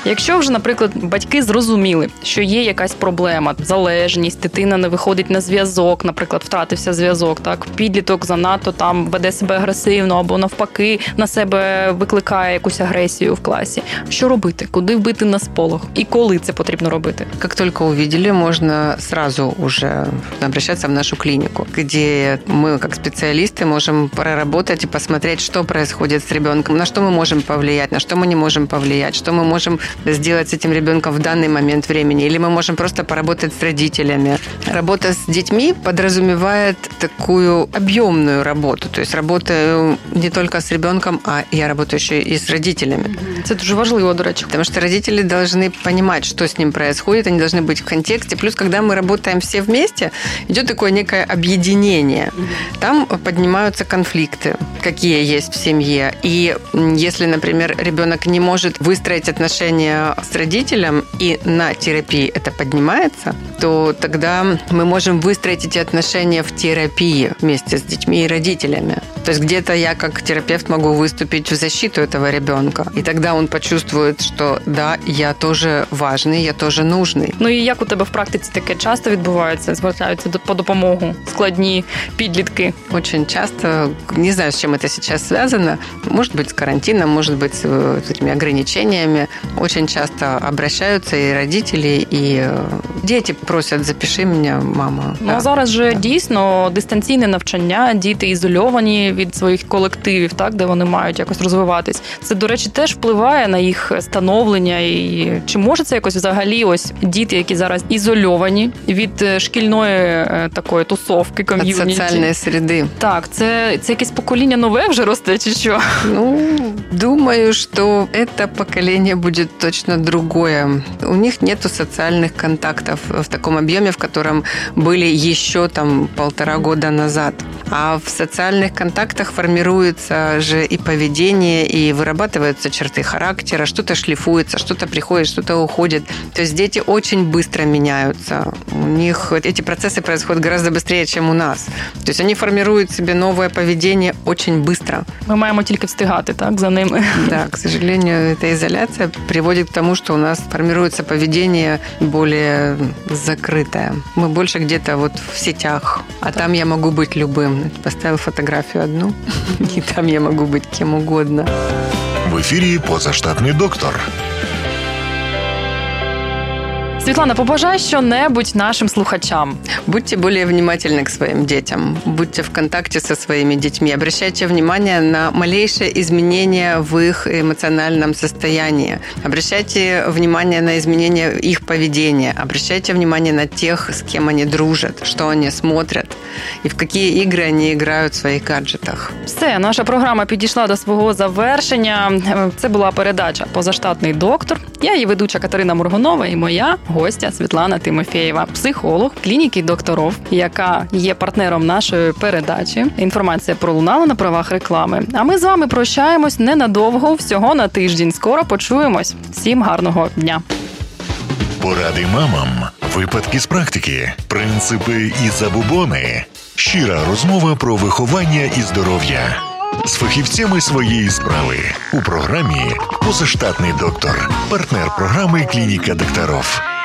Якщо 0.06 0.38
вже, 0.38 0.52
наприклад, 0.52 0.90
батьки 0.94 1.42
зрозуміли, 1.42 2.08
що 2.22 2.42
є 2.42 2.62
якась 2.62 2.94
проблема, 2.94 3.54
залежність, 3.58 4.40
дитина 4.40 4.76
не 4.76 4.88
виходить 4.88 5.30
на 5.30 5.40
зв'язок, 5.40 6.04
наприклад, 6.04 6.42
втратився 6.44 6.92
зв'язок, 6.92 7.40
так 7.40 7.66
підліток 7.74 8.24
занадто 8.26 8.72
там 8.72 9.06
веде 9.06 9.32
себе 9.32 9.56
агресивно 9.56 10.18
або 10.18 10.38
навпаки 10.38 11.00
на 11.16 11.26
себе 11.26 11.90
викликає 11.92 12.54
якусь 12.54 12.80
агресію 12.80 13.34
в 13.34 13.40
класі. 13.40 13.82
Що 14.08 14.28
робити? 14.28 14.68
Куди 14.70 14.96
вбити 14.96 15.24
на 15.24 15.38
сполох? 15.38 15.86
І 15.94 16.04
коли 16.04 16.38
це 16.38 16.52
потрібно 16.52 16.90
робити? 16.90 17.26
Как 17.38 17.54
только 17.54 17.86
увидели, 17.86 18.32
можно 18.32 18.94
сразу 18.98 19.54
уже 19.58 20.06
обращаться 20.46 20.88
в 20.88 20.90
нашу 20.90 21.16
клинику, 21.16 21.66
где 21.76 22.38
мы, 22.46 22.78
как 22.78 22.94
специалисты, 22.94 23.64
можем 23.64 24.08
проработать 24.08 24.84
и 24.84 24.86
посмотреть, 24.86 25.40
что 25.40 25.64
происходит 25.64 26.28
с 26.28 26.32
ребенком, 26.32 26.76
на 26.76 26.86
что 26.86 27.00
мы 27.00 27.10
можем 27.10 27.42
повлиять, 27.42 27.92
на 27.92 28.00
что 28.00 28.16
мы 28.16 28.26
не 28.26 28.36
можем 28.36 28.66
повлиять, 28.66 29.14
что 29.14 29.32
мы 29.32 29.44
можем 29.44 29.78
Сделать 30.05 30.49
с 30.49 30.53
этим 30.53 30.73
ребенком 30.73 31.13
в 31.13 31.19
данный 31.19 31.47
момент 31.47 31.89
времени, 31.89 32.25
или 32.25 32.37
мы 32.37 32.49
можем 32.49 32.75
просто 32.75 33.03
поработать 33.03 33.53
с 33.59 33.63
родителями. 33.63 34.37
Работа 34.65 35.13
с 35.13 35.25
детьми 35.27 35.73
подразумевает 35.83 36.77
такую 36.99 37.69
объемную 37.73 38.43
работу, 38.43 38.89
то 38.89 39.01
есть 39.01 39.15
работаю 39.15 39.97
не 40.11 40.29
только 40.29 40.61
с 40.61 40.71
ребенком, 40.71 41.19
а 41.25 41.43
я 41.51 41.67
работаю 41.67 41.99
еще 41.99 42.21
и 42.21 42.37
с 42.37 42.49
родителями. 42.49 43.15
Це 43.43 43.55
дуже 43.55 43.75
важливо, 43.75 44.13
до 44.13 44.23
речі. 44.23 44.45
Потому 44.45 44.63
что 44.63 44.79
родители 44.81 45.23
должны 45.23 45.71
понимать, 45.83 46.25
что 46.25 46.43
с 46.45 46.57
ним 46.57 46.71
происходит, 46.71 47.27
они 47.27 47.39
должны 47.39 47.61
быть 47.61 47.81
в 47.81 47.85
контексте. 47.85 48.35
Плюс, 48.35 48.55
когда 48.55 48.81
мы 48.81 48.95
работаем 48.95 49.39
все 49.39 49.61
вместе, 49.61 50.11
идет 50.49 50.67
такое 50.67 50.91
некое 50.91 51.23
объединение. 51.23 52.31
Там 52.79 53.05
поднимаются 53.05 53.85
конфликты, 53.85 54.55
какие 54.83 55.35
есть 55.35 55.53
в 55.53 55.57
семье. 55.57 56.13
И 56.23 56.55
если, 56.73 57.25
например, 57.27 57.75
ребенок 57.77 58.25
не 58.25 58.39
может 58.39 58.79
выстроить 58.79 59.29
отношения 59.29 59.86
с 59.86 60.36
родителем, 60.36 61.04
и 61.20 61.38
на 61.44 61.74
терапии 61.74 62.26
это 62.26 62.50
поднимается, 62.50 63.34
то 63.60 63.92
тогда 64.00 64.44
мы 64.70 64.84
можем 64.84 65.20
выстроить 65.20 65.64
эти 65.64 65.78
отношения 65.78 66.42
в 66.42 66.54
терапии 66.54 67.32
вместе 67.40 67.78
с 67.78 67.82
детьми 67.82 68.24
и 68.24 68.26
родителями. 68.26 68.96
То 69.24 69.30
есть 69.30 69.40
где-то 69.42 69.72
я 69.74 69.94
как 69.94 70.22
терапевт 70.22 70.68
могу 70.68 70.92
выступить 70.92 71.50
в 71.52 71.54
защиту 71.54 72.00
этого 72.00 72.30
ребенка. 72.30 72.86
И 72.96 73.02
тогда 73.02 73.34
он 73.34 73.46
почувствует, 73.46 74.20
что 74.20 74.60
да, 74.66 74.96
я 75.06 75.32
тоже 75.32 75.86
важный, 75.90 76.42
я 76.42 76.52
тоже 76.52 76.82
нужный. 76.82 77.34
Ну 77.38 77.48
і 77.48 77.64
як 77.64 77.82
у 77.82 77.84
тебе 77.84 78.04
в 78.04 78.08
практиці 78.08 78.50
таке 78.52 78.74
часто 78.74 79.10
відбувається? 79.10 79.74
Звертаються 79.74 80.28
до- 80.28 80.38
по 80.38 80.54
допомогу 80.54 81.14
складні 81.28 81.84
підлітки. 82.16 82.72
Очень 82.90 83.26
часто, 83.26 83.90
не 84.16 84.32
знаю, 84.32 84.48
с 84.52 84.60
чем 84.60 84.74
это 84.74 84.88
сейчас 84.88 85.28
связано, 85.28 85.78
может 86.10 86.34
быть, 86.34 86.48
с 86.48 86.52
карантином, 86.52 87.10
может 87.10 87.38
быть, 87.38 87.54
с 87.54 87.64
э, 87.68 88.00
этими 88.10 88.32
ограничениями, 88.32 89.26
очень 89.56 89.75
часто 89.86 90.40
обращаются 90.48 91.16
и 91.16 91.32
родители, 91.32 92.06
и 92.12 92.40
э, 92.40 92.50
дети 93.02 93.32
просят, 93.32 93.84
запиши 93.84 94.24
меня, 94.24 94.60
мама. 94.60 95.16
Ну 95.20 95.30
а 95.32 95.34
Да. 95.34 95.40
зараз 95.40 95.68
же 95.70 95.92
Да. 95.92 96.00
дійсно 96.00 96.70
дистанційне 96.74 97.26
навчання, 97.26 97.94
діти 97.94 98.28
ізольовані 98.28 99.12
від 99.12 99.34
своїх 99.36 99.68
колективів, 99.68 100.32
так 100.32 100.54
де 100.54 100.66
вони 100.66 100.84
мають 100.84 101.18
якось 101.18 101.40
розвиватись. 101.42 102.02
Це, 102.22 102.34
до 102.34 102.46
речі, 102.46 102.68
теж 102.68 102.94
впливає 102.94 103.48
на 103.48 103.58
їх 103.58 103.92
становлення. 104.00 104.78
І 104.78 105.32
чи 105.46 105.58
може 105.58 105.84
це 105.84 105.94
якось 105.94 106.16
взагалі 106.16 106.64
ось 106.64 106.92
діти, 107.02 107.36
які 107.36 107.56
зараз 107.56 107.84
ізольовані 107.88 108.70
від 108.88 109.22
е, 109.22 109.40
шкільної 109.40 109.98
е, 110.00 110.50
такої 110.54 110.84
тусовки 110.84 111.42
От 111.42 111.48
ком'юніті? 111.48 111.94
социальной 111.94 112.30
среды. 112.32 112.86
Так, 112.98 113.28
це, 113.30 113.78
це 113.82 113.92
якесь 113.92 114.10
покоління 114.10 114.56
нове 114.56 114.88
вже 114.88 115.04
росте, 115.04 115.38
чи 115.38 115.50
що? 115.50 115.80
Ну, 116.14 116.38
думаю, 116.92 117.52
что 117.52 118.08
это 118.12 118.46
поколение 118.46 119.14
будет 119.16 119.55
точно 119.59 119.97
другое. 119.97 120.83
У 121.01 121.15
них 121.15 121.41
нету 121.41 121.69
социальных 121.69 122.33
контактов 122.35 122.99
в 123.09 123.25
таком 123.25 123.57
объеме, 123.57 123.91
в 123.91 123.97
котором 123.97 124.43
были 124.75 125.05
еще 125.05 125.67
там 125.67 126.07
полтора 126.15 126.57
года 126.57 126.91
назад. 126.91 127.33
А 127.69 127.99
в 128.03 128.09
социальных 128.09 128.73
контактах 128.73 129.31
формируется 129.31 130.39
же 130.39 130.65
и 130.65 130.77
поведение, 130.77 131.65
и 131.67 131.93
вырабатываются 131.93 132.69
черты 132.69 133.03
характера, 133.03 133.65
что-то 133.65 133.95
шлифуется, 133.95 134.57
что-то 134.57 134.87
приходит, 134.87 135.27
что-то 135.27 135.57
уходит. 135.57 136.03
То 136.33 136.41
есть 136.41 136.55
дети 136.55 136.81
очень 136.85 137.23
быстро 137.25 137.63
меняются. 137.63 138.53
У 138.71 138.87
них 138.87 139.33
эти 139.43 139.61
процессы 139.61 140.01
происходят 140.01 140.43
гораздо 140.43 140.71
быстрее, 140.71 141.05
чем 141.05 141.29
у 141.29 141.33
нас. 141.33 141.65
То 142.05 142.09
есть 142.09 142.21
они 142.21 142.35
формируют 142.35 142.91
себе 142.91 143.13
новое 143.13 143.49
поведение 143.49 144.13
очень 144.25 144.61
быстро. 144.61 145.05
Ми 145.27 145.35
маємо 145.35 145.63
тільки 145.63 145.87
встигати 145.87 146.33
так 146.33 146.59
за 146.59 146.69
ними. 146.69 147.03
Да, 147.29 147.47
к 147.49 147.57
сожалению, 147.57 148.35
эта 148.35 148.53
изоляция 148.53 149.09
приводит 149.27 149.46
к 149.55 149.73
тому, 149.73 149.95
что 149.95 150.13
у 150.13 150.17
нас 150.17 150.39
формируется 150.51 151.03
поведение 151.03 151.79
более 151.99 152.77
закрытое. 153.09 153.93
Мы 154.15 154.29
больше 154.29 154.59
где-то 154.59 154.97
вот 154.97 155.11
в 155.33 155.37
сетях, 155.37 156.01
а 156.21 156.31
там 156.31 156.53
я 156.53 156.65
могу 156.65 156.91
быть 156.91 157.15
любым. 157.15 157.71
Поставил 157.83 158.17
фотографию 158.17 158.83
одну, 158.83 159.13
и 159.75 159.81
там 159.81 160.07
я 160.07 160.19
могу 160.19 160.45
быть 160.45 160.63
кем 160.77 160.93
угодно. 160.93 161.47
В 162.31 162.37
ефірі 162.37 162.79
позаштатний 162.79 163.53
доктор. 163.53 163.99
Світлана, 167.06 167.34
побажай 167.34 167.78
що-небудь 167.78 168.52
нашим 168.54 168.88
слухачам. 168.88 169.56
Будьте 169.86 170.16
более 170.16 170.46
внимательны 170.46 171.04
к 171.04 171.10
своим 171.10 171.44
детям, 171.44 171.98
будьте 172.04 172.42
в 172.42 172.50
контакте 172.50 173.00
со 173.00 173.16
своими 173.16 173.56
детьми, 173.56 173.94
обращайте 173.94 174.46
внимание 174.46 175.00
на 175.00 175.30
малейшие 175.30 176.00
изменения 176.00 176.78
в 176.78 176.98
их 176.98 177.26
эмоциональном 177.26 178.14
состоянии, 178.14 178.98
обращайте 179.24 180.04
внимание 180.08 180.60
на 180.60 180.78
изменения 180.78 181.32
их 181.32 181.60
поведения, 181.66 182.34
обращайте 182.42 182.92
внимание 182.92 183.32
на 183.32 183.46
тех, 183.46 183.90
с 183.90 184.02
кем 184.02 184.28
они 184.28 184.44
дружат, 184.44 185.06
что 185.06 185.28
они 185.28 185.50
смотрят 185.50 186.16
и 186.64 186.68
в 186.68 186.76
какие 186.76 187.22
игры 187.22 187.48
они 187.48 187.72
играют 187.72 188.12
в 188.12 188.16
своих 188.16 188.44
гаджетах. 188.44 189.12
Все, 189.26 189.58
наша 189.58 189.84
програма 189.84 190.24
підійшла 190.24 190.66
до 190.66 190.76
свого 190.76 191.14
завершення. 191.14 192.12
Е, 192.28 192.50
Це 192.56 192.68
була 192.68 192.90
передача 192.90 193.46
Позаштатний 193.52 194.12
доктор. 194.12 194.60
Я 194.82 194.94
її 194.94 195.06
ведуча 195.06 195.38
Катерина 195.38 195.74
Мургунова 195.74 196.26
і 196.26 196.36
моя 196.36 196.76
Гостя 196.97 197.31
Світлана 197.31 197.79
Тимофєєва, 197.79 198.45
психолог 198.53 199.11
клініки 199.23 199.61
докторов, 199.61 200.15
яка 200.31 200.87
є 200.91 201.13
партнером 201.13 201.65
нашої 201.65 202.13
передачі. 202.13 202.85
Інформація 202.97 203.57
пролунала 203.59 204.05
на 204.05 204.15
правах 204.15 204.51
реклами. 204.51 205.03
А 205.13 205.23
ми 205.23 205.37
з 205.37 205.43
вами 205.43 205.67
прощаємось 205.67 206.39
ненадовго, 206.39 207.13
всього 207.13 207.55
на 207.55 207.67
тиждень. 207.67 208.11
Скоро 208.11 208.45
почуємось. 208.45 209.15
Всім 209.31 209.63
гарного 209.63 210.09
дня. 210.15 210.41
Поради 211.61 212.05
мамам, 212.13 212.49
випадки 212.95 213.39
з 213.39 213.45
практики, 213.45 214.13
принципи 214.27 215.11
і 215.25 215.29
забубони. 215.29 216.25
Щира 216.55 216.99
розмова 217.09 217.55
про 217.55 217.75
виховання 217.75 218.41
і 218.57 218.61
здоров'я 218.61 219.35
з 219.85 219.93
фахівцями 219.93 220.61
своєї 220.61 221.09
справи 221.09 221.57
у 221.93 222.01
програмі 222.01 222.71
Позаштатний 223.01 223.73
доктор, 223.79 224.29
партнер 224.49 224.95
програми 224.97 225.47
Клініка 225.51 225.93
докторов. 225.93 226.76